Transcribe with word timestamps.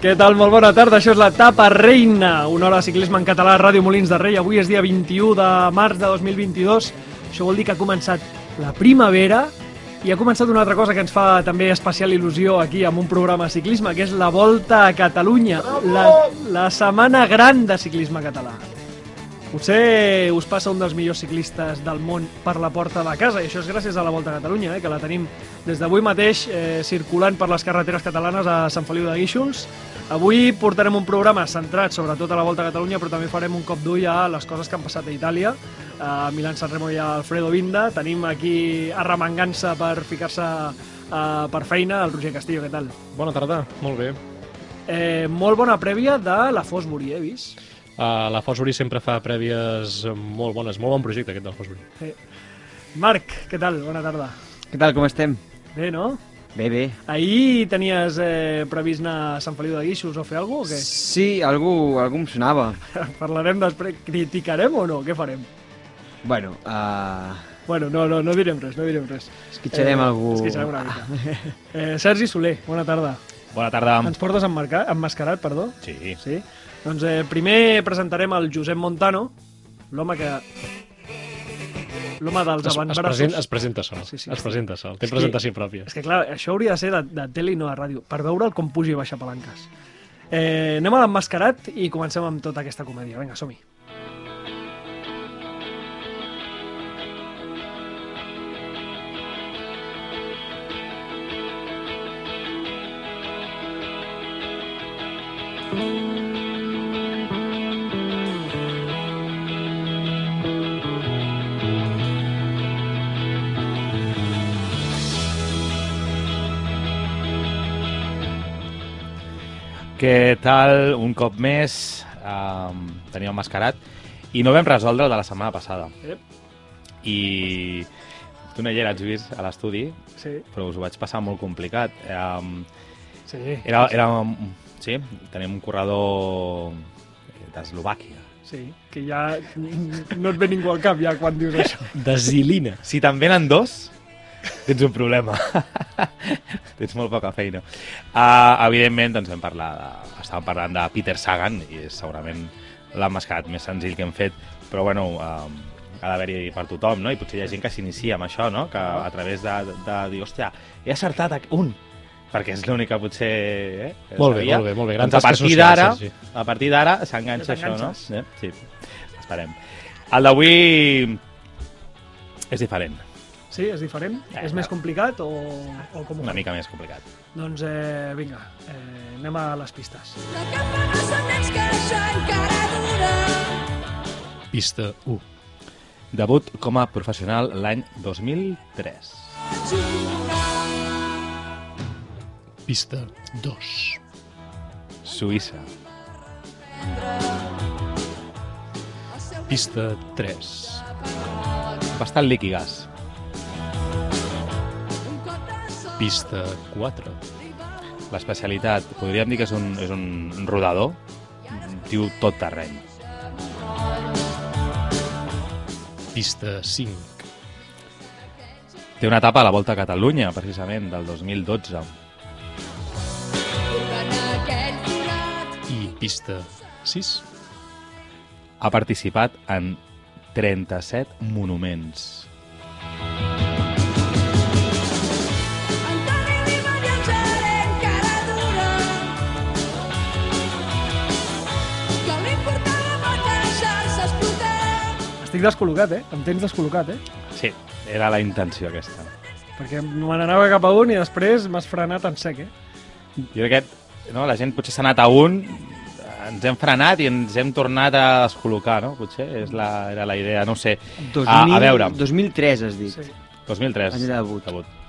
Què 0.00 0.14
tal? 0.16 0.32
Molt 0.32 0.54
bona 0.54 0.70
tarda. 0.72 0.96
Això 0.96 1.12
és 1.12 1.18
la 1.20 1.28
Tapa 1.28 1.66
Reina, 1.68 2.46
una 2.48 2.70
hora 2.70 2.78
de 2.80 2.86
ciclisme 2.86 3.18
en 3.20 3.26
català 3.28 3.52
a 3.52 3.60
Ràdio 3.60 3.82
Molins 3.84 4.08
de 4.08 4.16
Rei. 4.16 4.38
Avui 4.40 4.56
és 4.56 4.70
dia 4.70 4.80
21 4.80 5.34
de 5.36 5.48
març 5.76 5.98
de 6.00 6.08
2022. 6.08 6.88
Això 7.28 7.44
vol 7.44 7.60
dir 7.60 7.66
que 7.68 7.74
ha 7.74 7.76
començat 7.76 8.24
la 8.62 8.72
primavera 8.72 9.42
i 10.00 10.08
ha 10.08 10.16
començat 10.16 10.48
una 10.48 10.62
altra 10.64 10.78
cosa 10.78 10.96
que 10.96 11.04
ens 11.04 11.12
fa 11.12 11.42
també 11.44 11.68
especial 11.68 12.16
il·lusió 12.16 12.56
aquí 12.62 12.86
amb 12.88 13.04
un 13.04 13.12
programa 13.12 13.50
de 13.50 13.58
ciclisme, 13.58 13.92
que 13.92 14.08
és 14.08 14.16
la 14.16 14.32
Volta 14.32 14.86
a 14.86 14.96
Catalunya, 14.96 15.60
la, 15.92 16.08
la 16.48 16.70
setmana 16.72 17.26
gran 17.28 17.66
de 17.68 17.76
ciclisme 17.76 18.24
català. 18.24 18.56
Potser 19.50 20.30
us 20.30 20.46
passa 20.46 20.70
un 20.70 20.78
dels 20.78 20.92
millors 20.94 21.18
ciclistes 21.24 21.80
del 21.82 21.98
món 21.98 22.28
per 22.44 22.52
la 22.62 22.68
porta 22.70 23.02
de 23.02 23.14
casa, 23.18 23.40
i 23.42 23.48
això 23.48 23.58
és 23.58 23.66
gràcies 23.66 23.96
a 23.98 24.04
la 24.06 24.12
Volta 24.14 24.30
a 24.30 24.36
Catalunya, 24.36 24.76
eh, 24.76 24.80
que 24.80 24.92
la 24.92 25.00
tenim 25.02 25.24
des 25.64 25.80
d'avui 25.82 26.04
mateix 26.06 26.44
eh, 26.46 26.84
circulant 26.86 27.34
per 27.34 27.48
les 27.50 27.64
carreteres 27.66 28.04
catalanes 28.06 28.46
a 28.46 28.68
Sant 28.70 28.86
Feliu 28.86 29.08
de 29.08 29.16
Guíxols. 29.18 29.64
Avui 30.14 30.52
portarem 30.54 30.94
un 30.94 31.06
programa 31.06 31.48
centrat 31.50 31.90
sobretot 31.90 32.30
a 32.30 32.38
la 32.38 32.44
Volta 32.46 32.62
a 32.62 32.68
Catalunya, 32.68 33.00
però 33.02 33.10
també 33.10 33.26
farem 33.32 33.56
un 33.58 33.64
cop 33.66 33.82
d'ull 33.82 34.06
a 34.06 34.28
les 34.30 34.46
coses 34.46 34.70
que 34.70 34.78
han 34.78 34.86
passat 34.86 35.10
a 35.10 35.14
Itàlia, 35.16 35.50
a 35.98 36.12
Milan 36.30 36.54
Sanremo 36.54 36.92
i 36.94 37.00
a 37.02 37.16
Alfredo 37.16 37.50
Vinda. 37.50 37.88
Tenim 37.90 38.22
aquí 38.30 38.54
arremangant-se 38.94 39.74
per 39.82 39.96
ficar-se 40.06 40.46
eh, 40.46 41.48
per 41.50 41.64
feina 41.66 42.04
el 42.04 42.14
Roger 42.14 42.36
Castillo, 42.38 42.62
què 42.62 42.70
tal? 42.70 42.86
Bona 43.18 43.34
tarda, 43.34 43.64
molt 43.82 43.98
bé. 43.98 44.14
Eh, 44.86 45.26
molt 45.26 45.58
bona 45.58 45.74
prèvia 45.82 46.20
de 46.22 46.38
la 46.54 46.62
Fosbury, 46.62 47.16
he 47.18 47.20
vist? 47.26 47.58
Uh, 48.00 48.30
la 48.32 48.40
Fosbury 48.40 48.72
sempre 48.72 48.96
fa 49.04 49.18
prèvies 49.20 50.00
molt 50.16 50.56
bones, 50.56 50.78
molt 50.80 50.94
bon 50.96 51.02
projecte 51.04 51.34
aquest 51.34 51.44
del 51.44 51.56
Fosbury. 51.58 51.82
Eh. 52.00 52.14
Marc, 52.96 53.34
què 53.50 53.60
tal? 53.60 53.76
Bona 53.84 54.00
tarda. 54.00 54.30
Què 54.70 54.80
tal, 54.80 54.94
com 54.96 55.04
estem? 55.04 55.34
Bé, 55.74 55.90
no? 55.92 56.14
Bé, 56.56 56.70
bé. 56.72 56.80
Ahir 57.12 57.68
tenies 57.70 58.16
eh, 58.24 58.64
previst 58.72 59.04
anar 59.04 59.16
a 59.36 59.42
Sant 59.44 59.54
Feliu 59.58 59.76
de 59.76 59.84
Guíxols 59.86 60.16
o 60.18 60.24
fer 60.26 60.40
alguna 60.40 60.64
cosa 60.64 60.74
o 60.74 60.78
què? 60.78 60.80
Sí, 60.82 61.28
algú, 61.46 61.74
algú 62.02 62.22
em 62.22 62.26
sonava. 62.32 62.70
Parlarem 63.20 63.60
després. 63.62 64.00
Criticarem 64.08 64.74
o 64.80 64.86
no? 64.88 65.02
Què 65.06 65.14
farem? 65.14 65.44
Bueno, 66.24 66.56
uh, 66.64 67.36
Bueno, 67.68 67.90
no, 67.92 68.08
no, 68.08 68.22
no 68.24 68.32
direm 68.34 68.58
res, 68.64 68.74
no 68.80 68.82
direm 68.88 69.04
res. 69.06 69.28
esquitxarem 69.52 70.00
algú... 70.02 70.32
Esquitxarem 70.40 70.72
una 70.72 70.82
mica. 70.88 71.36
Eh, 71.76 71.98
Sergi 72.02 72.26
Soler, 72.26 72.56
bona 72.66 72.82
tarda. 72.88 73.12
Bona 73.54 73.68
tarda. 73.70 74.00
Ens 74.08 74.18
portes 74.18 74.42
emmarcat, 74.46 74.88
emmascarat, 74.90 75.38
perdó? 75.42 75.68
Sí. 75.84 76.16
Sí? 76.24 76.40
Doncs 76.84 77.02
eh, 77.04 77.24
primer 77.28 77.82
presentarem 77.84 78.32
el 78.38 78.50
Josep 78.52 78.78
Montano, 78.78 79.30
l'home 79.92 80.16
que... 80.16 80.30
L'home 82.20 82.42
dels 82.44 82.66
Es, 82.66 82.66
es, 82.68 82.76
avantbraços. 82.76 83.04
present, 83.06 83.34
es 83.40 83.46
presenta 83.48 83.82
sol, 83.82 84.02
Sí, 84.04 84.18
sí. 84.20 84.30
es 84.32 84.42
presenta 84.44 84.76
sol, 84.76 84.98
té 84.98 85.06
És 85.06 85.10
que- 85.10 85.16
presentació 85.16 85.52
pròpia. 85.56 85.86
És 85.88 85.94
que 85.96 86.02
clar, 86.04 86.26
això 86.34 86.52
hauria 86.52 86.72
de 86.76 86.80
ser 86.82 86.90
de, 86.92 87.00
de 87.16 87.28
tele 87.32 87.52
i 87.52 87.56
no 87.56 87.68
de 87.70 87.76
ràdio, 87.78 88.02
per 88.04 88.20
veure'l 88.26 88.52
com 88.52 88.68
puja 88.72 88.92
i 88.92 88.98
baixa 88.98 89.16
palanques. 89.16 89.62
Eh, 90.30 90.76
anem 90.78 90.94
a 90.94 91.00
l'emmascarat 91.00 91.70
i 91.74 91.88
comencem 91.90 92.22
amb 92.24 92.42
tota 92.44 92.60
aquesta 92.60 92.84
comèdia. 92.84 93.18
Vinga, 93.18 93.36
som-hi. 93.36 93.56
Què 120.00 120.36
tal? 120.40 120.94
Un 120.96 121.12
cop 121.12 121.36
més 121.36 121.74
um, 122.24 122.86
teníem 123.12 123.36
mascarat 123.36 123.76
i 124.32 124.44
no 124.46 124.54
vam 124.54 124.64
resoldre 124.64 125.04
el 125.04 125.12
de 125.12 125.18
la 125.18 125.26
setmana 125.26 125.52
passada. 125.52 125.90
Ep. 126.08 126.38
I 127.04 127.18
tu 128.56 128.64
no 128.64 128.72
hi 128.72 128.80
eres 128.80 129.02
vist 129.04 129.34
a 129.36 129.44
l'estudi, 129.44 129.88
Sí, 130.20 130.34
però 130.52 130.68
us 130.68 130.76
ho 130.76 130.82
vaig 130.84 130.96
passar 131.00 131.22
molt 131.24 131.40
complicat. 131.40 131.94
Um, 132.12 132.64
sí. 133.24 133.38
era, 133.64 133.86
era, 133.88 134.08
sí, 134.84 134.98
tenim 135.32 135.54
un 135.56 135.62
corredor 135.64 136.74
d'Eslovàquia. 137.54 138.20
Sí, 138.44 138.66
que 138.90 139.04
ja 139.06 139.38
no 140.18 140.32
et 140.32 140.40
ve 140.40 140.48
ningú 140.50 140.72
al 140.72 140.82
cap 140.82 141.00
ja 141.00 141.14
quan 141.16 141.38
dius 141.38 141.56
això. 141.62 141.80
Desilina. 142.08 142.74
Si 142.84 143.00
te'n 143.00 143.20
venen 143.22 143.48
dos, 143.48 143.90
tens 144.66 144.82
un 144.86 144.92
problema. 144.94 145.36
tens 146.78 146.94
molt 146.98 147.12
poca 147.12 147.32
feina. 147.36 147.62
Uh, 148.14 148.54
evidentment, 148.68 149.18
doncs 149.18 149.32
vam 149.32 149.42
parlar 149.42 149.72
de, 149.78 149.90
estàvem 150.22 150.46
parlant 150.46 150.78
de 150.78 150.86
Peter 150.94 151.16
Sagan, 151.20 151.60
i 151.68 151.84
és 151.86 151.98
segurament 152.02 152.46
l'emmascarat 152.98 153.50
més 153.52 153.66
senzill 153.66 153.94
que 153.98 154.06
hem 154.06 154.14
fet, 154.16 154.34
però 154.70 154.86
bueno, 154.86 155.06
uh, 155.18 155.68
ha 156.00 156.14
d'haver-hi 156.14 156.48
per 156.54 156.66
tothom, 156.70 157.04
no? 157.04 157.12
I 157.12 157.18
potser 157.20 157.40
hi 157.40 157.44
ha 157.44 157.50
gent 157.50 157.62
que 157.62 157.70
s'inicia 157.72 158.16
amb 158.16 158.26
això, 158.26 158.48
no? 158.52 158.66
Que 158.72 158.80
a 158.80 159.10
través 159.12 159.44
de, 159.44 159.56
de, 159.68 159.76
de 159.86 160.00
dir, 160.14 160.24
hòstia, 160.24 160.50
he 160.86 160.94
acertat 160.94 161.36
un, 161.56 161.74
perquè 162.30 162.54
és 162.54 162.64
l'únic 162.68 162.90
que 162.90 162.98
potser 163.02 163.30
eh, 163.30 163.90
Molt 164.16 164.38
bé, 164.38 164.44
sabia. 164.44 164.58
molt 164.58 164.68
bé, 164.68 164.74
molt 164.78 164.92
bé. 164.92 164.98
Doncs 165.02 165.18
a 165.18 165.22
partir 165.24 165.56
d'ara, 165.58 165.88
a 166.32 166.46
partir 166.46 166.70
d'ara 166.72 166.96
s'enganxa 167.06 167.56
això, 167.56 167.74
no? 167.78 167.90
Eh? 168.16 168.24
Sí, 168.40 168.52
esperem. 169.18 169.52
El 170.16 170.26
d'avui 170.26 170.54
és 172.50 172.58
diferent, 172.58 172.96
Sí, 173.50 173.66
és 173.66 173.82
diferent? 173.82 174.20
Eh, 174.30 174.44
és 174.44 174.52
no. 174.54 174.60
més 174.60 174.68
complicat 174.70 175.18
o, 175.24 175.28
o 175.28 176.04
com 176.06 176.20
ho 176.20 176.22
una 176.22 176.34
mica 176.36 176.54
més 176.54 176.68
complicat. 176.70 177.02
Doncs 177.34 177.64
eh, 177.66 178.12
vinga, 178.18 178.38
eh, 178.70 179.16
anem 179.18 179.38
a 179.40 179.44
les 179.58 179.74
pistes. 179.74 180.14
La 180.36 180.44
campana 180.52 181.02
s'entens 181.08 181.50
que 181.56 181.64
això 181.64 182.02
encara 182.20 182.60
dura. 182.76 183.10
Pista 184.50 184.90
1. 185.06 185.18
Debut 186.20 186.46
com 186.62 186.78
a 186.78 186.86
professional 186.90 187.52
l'any 187.62 187.84
2003. 188.02 189.10
Pista 192.66 193.02
2. 193.42 193.74
Suïssa. 195.06 195.58
Pista 199.50 199.90
3. 200.18 200.54
Bastant 201.98 202.30
líquid 202.30 202.58
Pista 206.00 206.46
4. 206.72 207.10
L'especialitat, 208.08 208.86
podríem 208.96 209.28
dir 209.28 209.36
que 209.36 209.44
és 209.44 209.50
un, 209.52 209.74
és 209.84 209.90
un 209.92 210.46
rodador, 210.48 210.94
un 211.52 211.74
tio 211.90 212.06
tot 212.22 212.38
terreny. 212.40 212.72
Pista 216.14 216.54
5. 216.64 216.94
Té 218.96 219.10
una 219.10 219.20
etapa 219.20 219.42
a 219.42 219.44
la 219.44 219.52
Volta 219.52 219.76
a 219.76 219.78
Catalunya, 219.82 220.32
precisament, 220.32 220.88
del 220.88 221.04
2012. 221.04 221.84
I 225.68 225.84
pista 226.00 226.40
6. 226.88 227.12
Ha 228.56 228.72
participat 228.72 229.36
en 229.52 229.74
37 230.32 231.20
monuments. 231.36 232.29
Estic 245.40 245.54
descol·locat, 245.54 245.92
eh? 245.96 246.00
Em 246.12 246.20
tens 246.20 246.42
descol·locat, 246.44 246.90
eh? 246.92 246.98
Sí, 247.32 247.48
era 247.88 248.10
la 248.12 248.18
intenció 248.20 248.68
aquesta. 248.68 249.06
Perquè 249.56 249.80
me 249.80 250.18
n'anava 250.20 250.50
cap 250.52 250.66
a 250.68 250.72
un 250.76 250.90
i 250.92 250.98
després 250.98 251.46
m'has 251.48 251.64
frenat 251.68 252.04
en 252.04 252.18
sec, 252.20 252.42
eh? 252.44 252.48
Jo 253.32 253.48
crec 253.48 253.70
que 253.70 254.12
no, 254.12 254.26
la 254.28 254.36
gent 254.36 254.52
potser 254.52 254.74
s'ha 254.74 254.82
anat 254.84 255.00
a 255.00 255.06
un, 255.08 255.38
ens 256.28 256.44
hem 256.44 256.58
frenat 256.60 257.00
i 257.00 257.08
ens 257.08 257.38
hem 257.40 257.54
tornat 257.56 257.96
a 257.96 258.04
descol·locar, 258.26 258.82
no? 258.84 258.92
Potser 259.00 259.30
és 259.40 259.54
la, 259.56 259.70
era 259.94 260.04
la 260.04 260.18
idea, 260.20 260.44
no 260.44 260.58
ho 260.58 260.60
sé. 260.60 260.76
2000, 261.14 261.24
A, 261.24 261.56
a 261.56 261.62
veure, 261.64 261.88
2003 262.02 262.66
has 262.68 262.76
dit. 262.76 263.00
Sí. 263.00 263.08
2003. 263.48 263.96
Any 263.96 264.04
de 264.10 264.12
debut. 264.12 264.44
debut. 264.44 264.79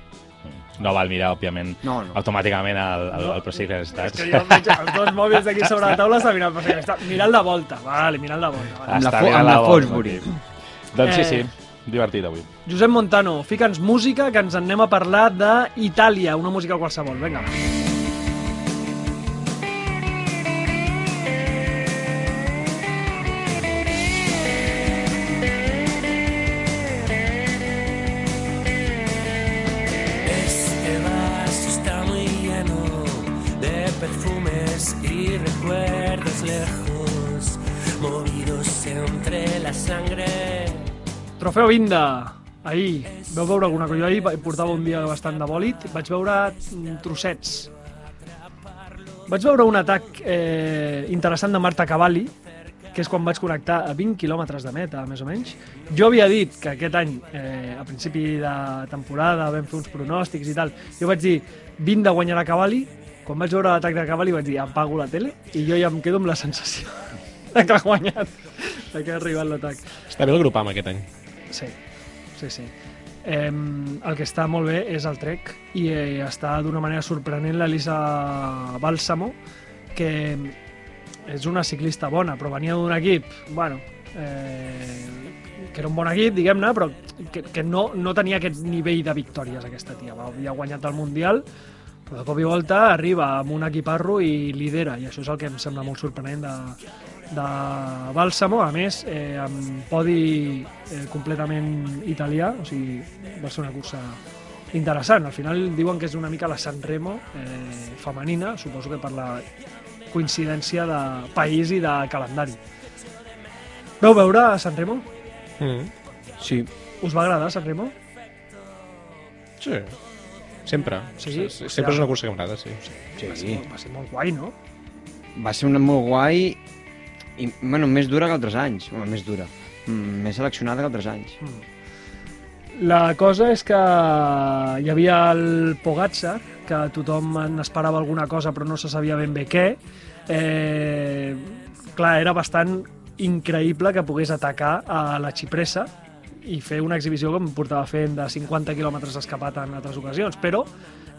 No 0.82 0.94
val 0.94 1.10
mirar, 1.10 1.32
òbviament, 1.36 1.76
No, 1.84 2.02
no. 2.04 2.14
automàticament 2.18 2.78
el, 2.78 3.08
el, 3.20 3.26
el 3.38 3.42
Procycle 3.46 3.82
És 3.82 3.90
Stats. 3.94 4.18
que 4.22 4.32
jo 4.32 4.44
veig 4.50 4.68
els 4.74 4.94
dos 4.96 5.14
mòbils 5.20 5.46
d'aquí 5.46 5.64
sobre 5.68 5.86
la 5.92 5.96
taula 6.00 6.18
està 6.18 6.34
mirant, 6.34 6.54
per 6.54 6.78
està 6.80 6.98
mirant 7.08 7.32
la 7.32 7.42
volta. 7.42 7.78
Vale, 7.86 8.18
mirant 8.18 8.42
la 8.42 8.50
volta. 8.50 8.80
Vale. 8.80 8.94
Amb 8.98 9.04
la 9.04 9.12
fo- 9.12 9.34
amb 9.36 9.48
la 9.50 9.60
bola, 9.60 9.68
Fosbury. 9.88 10.16
aquí. 10.18 10.32
Doncs 10.96 11.16
sí, 11.16 11.22
Eh. 11.22 11.26
sí, 11.26 11.92
divertit 11.92 12.26
avui. 12.26 12.42
Josep 12.70 12.90
Montano, 12.90 13.44
fica'ns 13.44 13.80
música, 13.80 14.32
que 14.32 14.40
ens 14.40 14.56
en 14.56 14.64
anem 14.64 14.82
a 14.82 14.90
parlar 14.90 15.32
d'Itàlia, 15.34 16.36
una 16.36 16.50
música 16.50 16.78
qualsevol. 16.78 17.18
Vinga. 17.18 17.42
Este 17.42 17.81
Trofeu 41.62 41.78
Vinda. 41.78 42.42
Ahir, 42.64 43.06
vau 43.36 43.46
veure 43.46 43.68
alguna 43.68 43.86
cosa? 43.86 44.00
Jo 44.00 44.06
ahir 44.08 44.22
va- 44.26 44.32
portava 44.42 44.74
un 44.74 44.82
dia 44.84 45.04
bastant 45.06 45.38
de 45.38 45.46
bòlit, 45.46 45.84
vaig 45.94 46.08
veure 46.10 46.34
mm, 46.58 46.96
trossets. 47.06 47.70
Vaig 49.30 49.46
veure 49.46 49.68
un 49.70 49.78
atac 49.78 50.24
eh, 50.26 51.06
interessant 51.14 51.54
de 51.54 51.62
Marta 51.62 51.86
Cavalli, 51.86 52.24
que 52.96 53.06
és 53.06 53.12
quan 53.12 53.22
vaig 53.30 53.38
connectar 53.38 53.84
a 53.92 53.94
20 53.94 54.18
quilòmetres 54.18 54.66
de 54.66 54.74
meta, 54.74 55.06
més 55.06 55.22
o 55.22 55.30
menys. 55.30 55.54
Jo 55.94 56.10
havia 56.10 56.26
dit 56.34 56.58
que 56.58 56.74
aquest 56.74 56.98
any, 56.98 57.14
eh, 57.30 57.78
a 57.78 57.86
principi 57.86 58.26
de 58.42 58.58
temporada, 58.90 59.52
vam 59.54 59.70
fer 59.70 59.84
uns 59.84 59.94
pronòstics 59.94 60.50
i 60.50 60.58
tal, 60.58 60.74
jo 60.98 61.14
vaig 61.14 61.22
dir, 61.22 61.38
20 61.78 62.10
de 62.10 62.18
guanyarà 62.18 62.48
Cavalli, 62.50 62.88
quan 63.24 63.38
vaig 63.38 63.54
veure 63.54 63.76
l'atac 63.76 64.02
de 64.02 64.10
Cavalli 64.10 64.34
vaig 64.40 64.50
dir, 64.50 64.58
apago 64.66 64.98
la 64.98 65.12
tele, 65.14 65.36
i 65.54 65.68
jo 65.70 65.78
ja 65.78 65.94
em 65.94 66.02
quedo 66.02 66.18
amb 66.18 66.34
la 66.34 66.42
sensació 66.42 66.90
que 67.54 67.70
ha 67.70 67.84
guanyat, 67.86 68.38
que 68.98 69.10
ha 69.12 69.22
arribat 69.22 69.46
l'atac. 69.46 69.90
Està 70.10 70.26
bé 70.26 70.34
el 70.34 70.42
grupam 70.42 70.74
aquest 70.74 70.96
any. 70.96 71.21
Sí, 71.52 71.68
sí, 72.40 72.50
sí. 72.50 72.66
Eh, 73.24 73.52
el 73.52 74.18
que 74.18 74.26
està 74.26 74.48
molt 74.50 74.72
bé 74.72 74.80
és 74.96 75.06
el 75.06 75.20
Trek 75.22 75.54
i 75.78 75.88
eh, 75.94 76.24
està 76.26 76.56
d'una 76.66 76.82
manera 76.82 77.04
sorprenent 77.06 77.60
l'Elisa 77.60 77.98
Bálsamo, 78.82 79.30
que 79.96 80.12
és 81.30 81.46
una 81.46 81.64
ciclista 81.64 82.10
bona, 82.10 82.36
però 82.40 82.50
venia 82.56 82.74
d'un 82.76 82.94
equip, 82.96 83.28
bueno, 83.54 83.78
eh, 84.18 85.70
que 85.72 85.84
era 85.84 85.88
un 85.88 85.96
bon 85.96 86.10
equip, 86.12 86.34
diguem-ne, 86.40 86.72
però 86.74 86.90
que, 87.32 87.44
que 87.44 87.64
no, 87.64 87.92
no 87.96 88.16
tenia 88.18 88.40
aquest 88.42 88.64
nivell 88.66 89.04
de 89.06 89.14
victòries 89.22 89.68
aquesta 89.68 89.96
tia. 90.00 90.18
Va, 90.18 90.32
havia 90.32 90.58
guanyat 90.58 90.90
el 90.90 90.98
Mundial, 90.98 91.44
però 92.08 92.20
de 92.20 92.28
cop 92.28 92.42
i 92.42 92.48
volta 92.48 92.88
arriba 92.92 93.36
amb 93.38 93.54
un 93.56 93.70
equiparro 93.70 94.20
i 94.20 94.52
lidera, 94.58 94.98
i 94.98 95.08
això 95.08 95.22
és 95.22 95.30
el 95.32 95.40
que 95.40 95.52
em 95.52 95.62
sembla 95.62 95.86
molt 95.86 96.02
sorprenent 96.02 96.44
de, 96.48 96.56
de 97.32 98.14
Bàlsamo, 98.14 98.62
a 98.62 98.72
més, 98.76 99.04
eh, 99.08 99.38
amb 99.40 99.86
podi 99.90 100.62
eh, 100.92 101.06
completament 101.12 102.02
italià, 102.12 102.52
o 102.60 102.66
sigui, 102.68 103.00
va 103.44 103.50
ser 103.50 103.64
una 103.64 103.72
cursa 103.72 104.00
interessant. 104.74 105.26
Al 105.26 105.36
final 105.36 105.64
diuen 105.76 106.00
que 106.00 106.08
és 106.10 106.16
una 106.16 106.30
mica 106.30 106.48
la 106.48 106.58
San 106.58 106.82
Remo 106.84 107.18
eh, 107.40 107.96
femenina, 108.04 108.58
suposo 108.58 108.90
que 108.92 109.00
per 109.00 109.12
la 109.16 109.30
coincidència 110.12 110.86
de 110.86 111.00
país 111.34 111.72
i 111.72 111.80
de 111.80 111.96
calendari. 112.12 112.54
Vau 114.02 114.14
veure 114.18 114.46
San 114.60 114.76
Remo? 114.76 115.00
Mm. 115.60 115.88
Sí. 116.42 116.64
Us 117.02 117.16
va 117.16 117.24
agradar 117.24 117.52
San 117.54 117.64
Remo? 117.66 117.90
Sí. 119.60 119.78
Sempre. 120.66 121.00
Sí, 121.18 121.32
sí, 121.50 121.70
sempre 121.70 121.92
és 121.94 122.00
una 122.00 122.08
cursa 122.08 122.28
que 122.28 122.32
m'agrada, 122.34 122.56
sí. 122.58 122.70
Va 123.28 123.36
ser, 123.36 123.56
molt- 123.58 123.72
va 123.72 123.78
ser 123.82 123.92
molt 123.92 124.12
guai, 124.12 124.32
no? 124.32 124.52
Va 125.46 125.54
ser 125.54 125.68
una 125.70 125.80
molt 125.80 126.08
guai 126.08 126.58
i, 127.42 127.50
bueno, 127.62 127.90
més 127.90 128.10
dura 128.12 128.30
que 128.30 128.38
altres 128.38 128.58
anys. 128.60 128.90
Bueno, 128.94 129.10
més 129.12 129.26
dura. 129.28 129.48
Mm, 129.88 130.22
més 130.26 130.38
seleccionada 130.38 130.84
que 130.84 130.92
altres 130.92 131.10
anys. 131.10 131.36
La 132.82 133.14
cosa 133.20 133.52
és 133.54 133.64
que 133.68 133.78
hi 133.78 134.90
havia 134.90 135.18
el 135.36 135.76
Pogacar, 135.84 136.40
que 136.68 136.80
tothom 136.96 137.36
esperava 137.62 138.00
alguna 138.00 138.28
cosa 138.32 138.54
però 138.56 138.66
no 138.66 138.78
se 138.80 138.90
sabia 138.90 139.20
ben 139.20 139.34
bé 139.36 139.46
què. 139.50 139.66
Eh, 140.32 141.36
clar, 141.98 142.16
era 142.22 142.34
bastant 142.34 142.80
increïble 143.22 143.92
que 143.94 144.06
pogués 144.08 144.32
atacar 144.34 144.80
a 144.88 145.20
la 145.22 145.34
Xipressa 145.36 145.86
i 146.42 146.58
fer 146.64 146.80
una 146.82 146.98
exhibició 146.98 147.34
que 147.34 147.42
em 147.44 147.52
portava 147.54 147.86
fent 147.86 148.16
de 148.18 148.26
50 148.34 148.74
quilòmetres 148.78 149.18
escapat 149.20 149.60
en 149.62 149.76
altres 149.78 150.00
ocasions, 150.02 150.38
però 150.42 150.64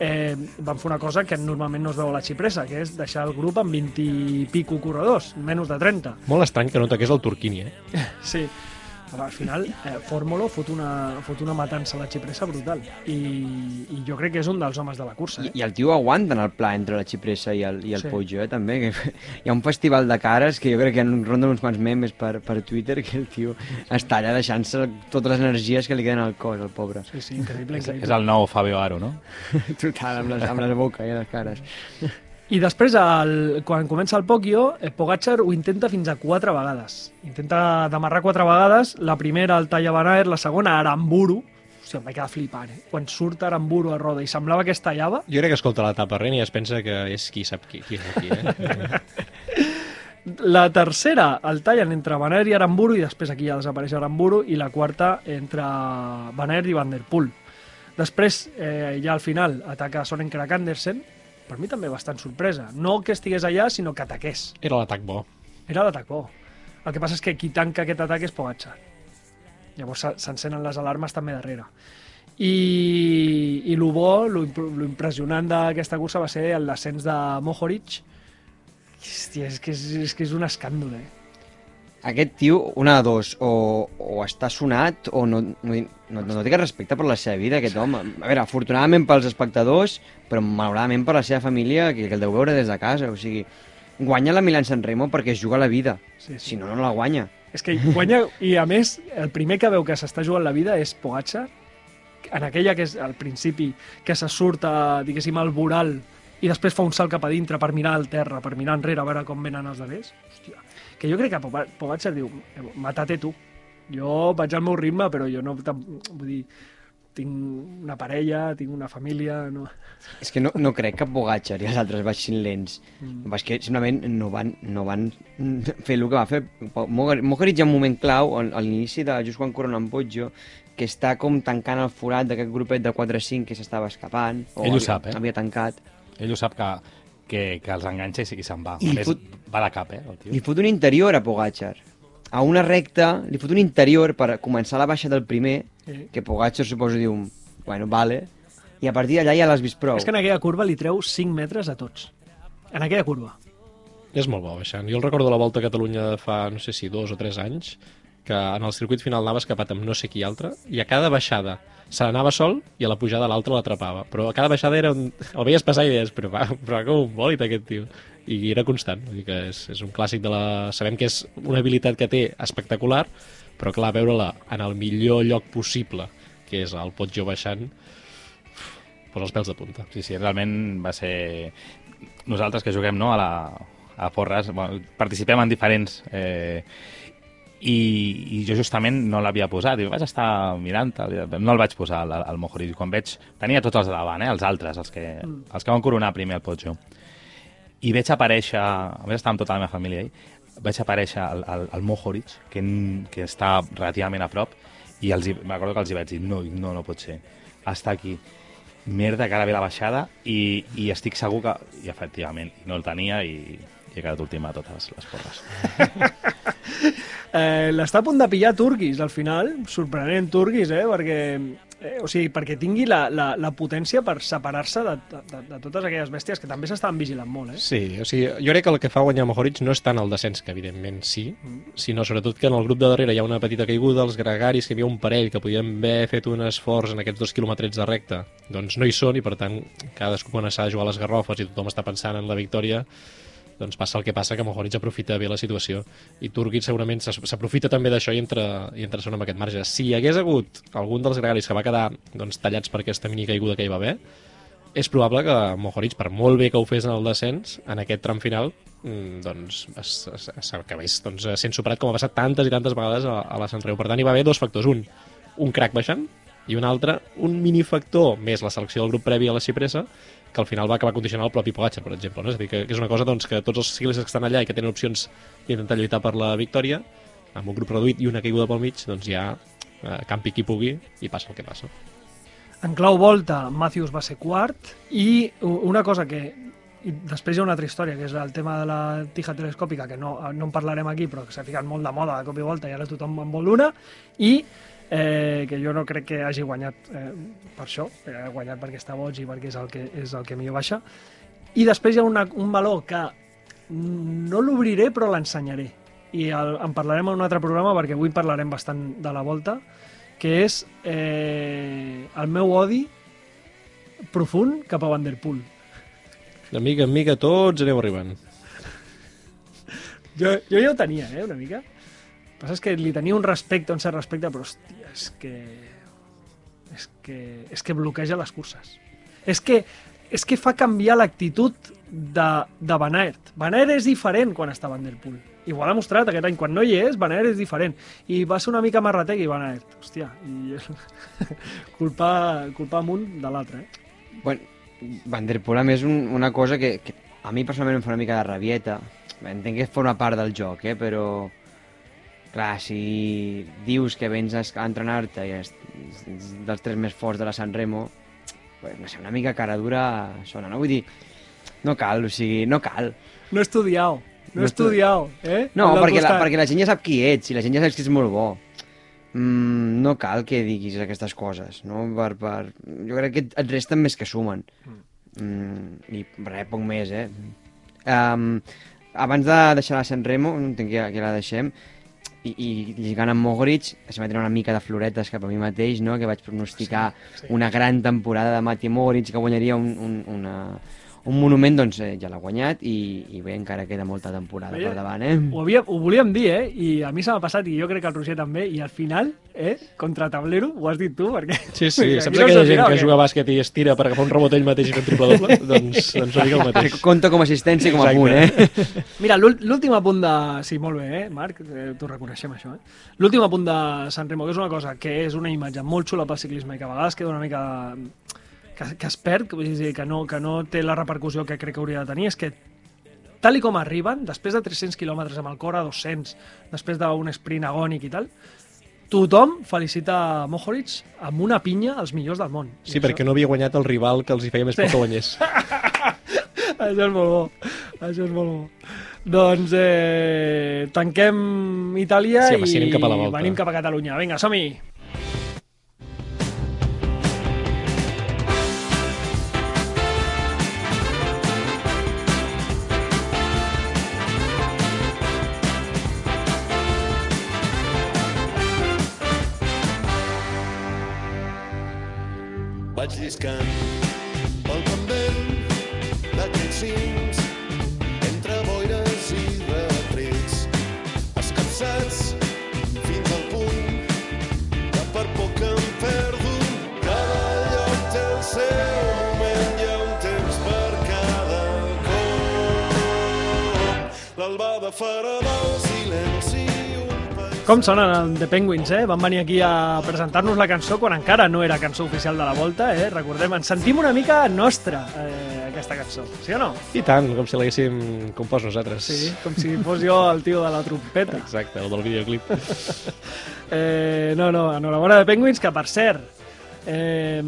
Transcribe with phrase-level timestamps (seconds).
[0.00, 2.96] eh, van fer una cosa que normalment no es veu a la Xipressa, que és
[2.98, 6.16] deixar el grup amb 20 i pico corredors, menys de 30.
[6.32, 8.06] Molt estrany que no toqués el Turquini, eh?
[8.22, 8.46] Sí,
[9.12, 10.88] però al final eh, Fórmulo fot una,
[11.22, 13.16] fot una matança a la Xipressa brutal I,
[13.92, 15.52] i jo crec que és un dels homes de la cursa I, eh?
[15.60, 18.08] I el tio aguanta en el pla entre la Xipressa i el, i el Sí.
[18.10, 18.78] Poggio, eh, també.
[18.82, 19.12] Que
[19.44, 22.10] hi ha un festival de cares que jo crec que en ronden uns quants memes
[22.18, 23.54] per, per Twitter que el tio
[23.94, 27.04] està allà deixant-se totes les energies que li queden al cos, el pobre.
[27.12, 28.08] Sí, sí, increïble, És, increïble.
[28.08, 29.12] és el nou Fabio Aro, no?
[29.82, 31.62] Total, amb les, amb les boca i les cares.
[32.52, 37.06] I després, el, quan comença el Poggio, eh, Pogacar ho intenta fins a quatre vegades.
[37.24, 41.40] Intenta d'amarrar quatre vegades, la primera al Talla Banaer, la segona Aramburu,
[41.92, 42.80] sigui, em vaig quedar flipant, eh?
[42.90, 45.94] Quan surt Aramburu a roda i semblava que es tallava, Jo crec que escolta la
[45.94, 49.00] tapa Ren i es pensa que és qui sap qui, qui és qui, eh?
[50.54, 54.44] La tercera el tallen entre Van Aert i Aramburu i després aquí ja desapareix Aramburu
[54.46, 55.64] i la quarta entre
[56.36, 57.26] Van Aert i Van der Poel.
[57.96, 61.02] Després, eh, ja al final, ataca Soren Krak Andersen,
[61.48, 62.68] per mi també bastant sorpresa.
[62.74, 64.52] No que estigués allà, sinó que ataqués.
[64.60, 65.24] Era l'atac bo.
[65.68, 66.24] Era l'atac bo.
[66.84, 68.76] El que passa és que qui tanca aquest atac és Pogacar.
[69.76, 71.64] Llavors se- s'encenen les alarmes també darrere.
[72.38, 74.42] I, i lo bo, lo
[74.84, 78.00] impressionant d'aquesta cursa va ser el descens de Mohoric.
[79.02, 81.06] Hòstia, és que és, és, que és un escàndol, eh?
[82.02, 85.76] Aquest tio, una de dos, o, o està sonat o no, no,
[86.10, 88.00] no, no té cap respecte per la seva vida, aquest home.
[88.18, 92.34] A veure, afortunadament pels espectadors, però malauradament per la seva família, que, que el deu
[92.34, 93.12] veure des de casa.
[93.12, 93.44] O sigui,
[94.02, 96.00] guanya la Milan San Remo perquè es juga la vida.
[96.18, 96.44] Sí, sí.
[96.50, 97.28] Si no, no la guanya.
[97.54, 100.78] És que guanya, i a més, el primer que veu que s'està jugant la vida
[100.80, 101.46] és Pogacar,
[102.32, 103.70] en aquella que és al principi,
[104.02, 106.00] que se surt, a, diguéssim, al voral
[106.42, 109.02] i després fa un salt cap a dintre per mirar al terra, per mirar enrere
[109.02, 110.10] a veure com venen els altres.
[110.26, 110.58] Hòstia,
[111.02, 112.28] que jo crec que Poga- Pogacar diu,
[112.78, 113.32] matate tu.
[113.92, 115.56] Jo vaig al meu ritme, però jo no...
[115.58, 116.44] Vull dir,
[117.12, 117.28] tinc
[117.84, 119.42] una parella, tinc una família...
[119.52, 119.66] No...
[120.22, 122.78] És que no, no crec que Pogacar i els altres baixin lents.
[123.02, 123.34] Mm.
[123.36, 125.08] És que simplement no van, no van
[125.84, 126.40] fer el que va fer.
[126.72, 130.30] Mohoric hi ha un moment clau, a l'inici de just quan corren amb Poggio,
[130.78, 134.46] que està com tancant el forat d'aquest grupet de 4-5 que s'estava escapant.
[134.54, 135.16] O Ell ho havia- sap, eh?
[135.18, 135.82] Havia tancat.
[136.22, 136.70] Ell ho sap que,
[137.28, 138.76] que, que els enganxa i, i se'n va.
[138.80, 140.32] I més, fot- va de cap, eh, el tio.
[140.32, 141.74] Li fot un interior a Pogacar.
[142.32, 146.06] A una recta, li fot un interior per començar la baixa del primer, Eh.
[146.12, 147.14] que Pogacar suposo diu,
[147.66, 148.28] bueno, vale,
[148.80, 149.96] i a partir d'allà ja l'has vist prou.
[149.96, 152.12] És que en aquella curva li treu 5 metres a tots.
[152.72, 153.34] En aquella curva.
[154.14, 154.88] És molt bo, baixant.
[154.88, 157.38] Jo el recordo la Volta a Catalunya de fa, no sé si dos o tres
[157.38, 157.78] anys,
[158.24, 161.08] que en el circuit final anava escapat amb no sé qui altre, i a cada
[161.10, 161.58] baixada
[161.92, 164.06] se n'anava sol i a la pujada l'altre l'atrapava.
[164.08, 165.10] Però a cada baixada era un...
[165.12, 167.84] el veies passar i deies, però va, però com un bòlit aquest tio.
[168.22, 169.02] I era constant.
[169.04, 170.44] Vull dir que és, és un clàssic de la...
[170.72, 173.04] Sabem que és una habilitat que té espectacular,
[173.60, 176.08] però clar, veure-la en el millor lloc possible,
[176.48, 177.66] que és el Potjo baixant,
[179.12, 179.84] posa els pèls de punta.
[179.92, 181.12] Sí, sí, realment va ser...
[182.26, 183.30] Nosaltres que juguem no, a, la,
[183.98, 186.00] a Porres, bueno, participem en diferents...
[186.10, 186.62] Eh,
[187.62, 187.74] i,
[188.34, 190.26] i jo justament no l'havia posat, i vaig estar
[190.58, 190.90] mirant,
[191.38, 193.14] no el vaig posar al, al Mojoric, quan veig...
[193.38, 195.52] Tenia tots els de davant, eh, els altres, els que, mm.
[195.54, 196.74] els que van coronar primer el Potjo.
[197.82, 200.10] I veig aparèixer, a més estàvem tota la meva família ahí,
[200.62, 202.62] vaig aparèixer el, el, el Mojoric, que,
[203.14, 204.54] que està relativament a prop,
[205.02, 207.20] i els, m'acordo que els hi vaig dir, no, no, no pot ser,
[207.62, 208.16] està aquí.
[208.86, 211.54] Merda, que ara ve la baixada, i, i estic segur que...
[211.86, 213.54] I efectivament, no el tenia i,
[213.92, 215.42] i he quedat última a totes les porres.
[217.32, 219.54] Eh, L'està a punt de pillar Turquis, al final.
[219.72, 220.82] Sorprenent Turquis, eh?
[220.84, 221.14] Perquè,
[221.80, 224.92] eh, o sigui, perquè tingui la, la, la potència per separar-se de,
[225.30, 227.62] de, de totes aquelles bèsties que també s'estaven vigilant molt, eh?
[227.62, 230.12] Sí, o sigui, jo crec que el que fa guanyar Mohoric no és tant el
[230.12, 231.24] descens, que evidentment sí,
[231.86, 234.68] sinó sobretot que en el grup de darrere hi ha una petita caiguda, els gregaris,
[234.68, 237.80] que hi havia un parell que podien haver fet un esforç en aquests dos quilometrets
[237.80, 238.22] de recta,
[238.52, 239.56] doncs no hi són i per tant
[239.96, 242.84] cadascú quan s'ha de jugar a les garrofes i tothom està pensant en la victòria,
[243.62, 245.84] doncs passa el que passa, que Mohoric aprofita bé la situació
[246.20, 249.62] i Turkic segurament s'aprofita també d'això i entra, i entra segon amb aquest marge.
[249.68, 253.28] Si hi hagués hagut algun dels gregaris que va quedar doncs, tallats per aquesta mini
[253.30, 253.96] caiguda que hi va haver,
[254.74, 258.02] és probable que Mohoric, per molt bé que ho fes en el descens, en aquest
[258.04, 258.52] tram final,
[258.82, 259.66] mm, doncs
[260.40, 263.64] s'acabés doncs, sent superat com ha passat tantes i tantes vegades a, a la Sant
[263.64, 263.76] Reu.
[263.76, 264.68] Per tant, hi va haver dos factors.
[264.72, 264.84] Un,
[265.44, 266.06] un crack baixant,
[266.50, 269.84] i un altre, un minifactor, més la selecció del grup previ a la Cipressa,
[270.32, 272.24] que al final va acabar condicionant el propi Pogacar, per exemple.
[272.24, 272.32] No?
[272.32, 274.26] És a dir, que, que és una cosa doncs, que tots els ciclistes que estan
[274.28, 275.08] allà i que tenen opcions
[275.46, 276.80] d'intentar lluitar per la victòria,
[277.34, 280.76] amb un grup reduït i una caiguda pel mig, doncs ja eh, campi qui pugui
[281.00, 281.68] i passa el que passa.
[282.62, 286.22] En clau volta, Matthews va ser quart i una cosa que
[286.82, 288.78] i després hi ha una altra història, que és el tema de la
[289.14, 292.18] tija telescòpica, que no, no en parlarem aquí, però que s'ha ficat molt de moda
[292.18, 293.68] de cop i volta i ara tothom en vol una,
[294.18, 294.32] i
[294.90, 297.08] eh, que jo no crec que hagi guanyat eh,
[297.56, 300.26] per això, eh, ha guanyat perquè està boig i perquè és el que, és el
[300.26, 300.80] que millor baixa.
[301.54, 303.02] I després hi ha una, un valor que
[303.72, 305.68] no l'obriré però l'ensenyaré.
[306.12, 309.58] I el, en parlarem en un altre programa perquè avui parlarem bastant de la volta,
[310.20, 312.84] que és eh, el meu odi
[314.12, 315.40] profund cap a Van Der Poel.
[316.52, 318.12] De mica en mica tots aneu arribant.
[320.20, 321.62] Jo, jo ja ho tenia, eh, una mica.
[322.42, 325.36] Passa és que li tenia un respecte, un cert respecte, però hòstia, és que...
[326.72, 327.16] És que,
[327.52, 328.78] és que bloqueja les curses.
[329.28, 329.58] És que,
[330.10, 333.34] és que fa canviar l'actitud de, de Van Aert.
[333.38, 335.18] Van Aert és diferent quan està Van Der Poel.
[335.44, 336.38] I ho ha demostrat aquest any.
[336.40, 337.76] Quan no hi és, Van Aert és diferent.
[338.08, 339.76] I va ser una mica marrategui, Van Aert.
[339.82, 340.56] Hòstia, i
[341.78, 342.10] culpa,
[342.56, 344.18] culpa amb un de l'altre, eh?
[344.24, 344.48] Bueno,
[345.12, 347.92] Van der Poel, a més, un, una cosa que, que a mi personalment em fa
[347.92, 348.80] una mica de rabieta.
[349.22, 350.74] Entenc que forma part del joc, eh?
[350.78, 351.04] però...
[352.32, 355.50] Clar, si dius que vens a entrenar-te i és
[356.46, 357.90] dels tres més forts de la San Remo,
[358.62, 359.82] pues, no sé, una mica cara dura
[360.24, 360.60] sona, no?
[360.62, 360.84] Vull dir,
[361.66, 362.94] no cal, o sigui, no cal.
[363.32, 364.00] No he estudiat,
[364.32, 365.42] no, No he estudiat, eh?
[365.58, 367.74] No, perquè la, perquè la gent ja sap qui ets, i la gent ja sap
[367.76, 368.26] que ets molt bo.
[369.12, 371.84] Mm, no cal que diguis aquestes coses, no?
[371.98, 372.38] Per, per...
[372.88, 374.46] Jo crec que et resten més que sumen.
[375.20, 377.04] Mm, I res, poc més, eh?
[377.84, 378.40] Um,
[378.94, 381.52] abans de deixar la San Remo, no entenc que, que la deixem,
[382.24, 382.48] i, i
[382.78, 385.98] lligant amb Mogoric, es va tenir una mica de floretes cap a mi mateix, no?
[385.98, 387.32] que vaig pronosticar sí, sí.
[387.34, 390.36] una gran temporada de Mati Mogoric, que guanyaria un, un, una,
[391.04, 392.72] un monument, doncs eh, ja l'ha guanyat i,
[393.16, 395.16] i bé, encara queda molta temporada Veia- per davant, eh?
[395.32, 396.44] Ho, havia, ho volíem dir, eh?
[396.54, 398.70] I a mi se m'ha passat, i jo crec que el Roger també, i al
[398.70, 399.56] final, eh?
[399.76, 401.40] Contra tablero, ho has dit tu, perquè...
[401.58, 402.80] Sí, sí, Aquí saps no aquella gent que què?
[402.84, 404.86] juga a bàsquet i es tira per agafar un rebot ell mateix i fer un
[404.92, 405.38] triple doble?
[405.52, 406.78] doncs, doncs una mica el mateix.
[406.86, 407.98] Compta com a assistència i com a Exacte.
[407.98, 408.86] punt, eh?
[409.02, 410.14] Mira, l'úl- l'últim apunt de...
[410.46, 411.42] Sí, molt bé, eh, Marc?
[411.42, 412.94] Eh, T'ho reconeixem, això, eh?
[413.02, 413.58] L'últim apunt de
[413.90, 416.62] San Remo, que és una cosa que és una imatge molt xula pel ciclisme i
[416.62, 417.42] que a vegades queda una mica...
[418.62, 421.38] que, que es perd, que, vull dir, que, no, que no té la repercussió que
[421.38, 422.32] crec que hauria de tenir, és que
[423.22, 426.16] tal i com arriben, després de 300 quilòmetres amb el cor a 200,
[426.50, 428.08] després d'un sprint agònic i tal,
[428.92, 432.50] tothom felicita Mohoric amb una pinya als millors del món.
[432.66, 434.76] I Sí, perquè no havia guanyat el rival que els hi feia més por que
[434.76, 435.14] guanyés.
[436.62, 437.22] Això és molt bo.
[437.80, 438.48] Això és molt bo.
[439.02, 443.16] Doncs eh, tanquem Itàlia Sí, home, sí, i anem cap a la volta.
[443.18, 443.96] venim cap a Catalunya.
[443.98, 444.44] Vinga, som-hi!
[487.62, 488.84] Sonen The Penguins, eh?
[488.86, 492.34] Van venir aquí a presentar-nos la cançó quan encara no era cançó oficial de la
[492.34, 492.88] Volta, eh?
[492.90, 496.52] Recordem, ens sentim una mica nostra, eh, aquesta cançó, sí o no?
[496.74, 498.88] I tant, com si l'haguéssim compost nosaltres.
[498.88, 501.18] Sí, com si fos jo el tio de la trompeta.
[501.22, 502.32] Exacte, el del videoclip.
[503.54, 506.22] Eh, no, no, enhorabona de Penguins, que per cert,
[506.64, 507.20] eh,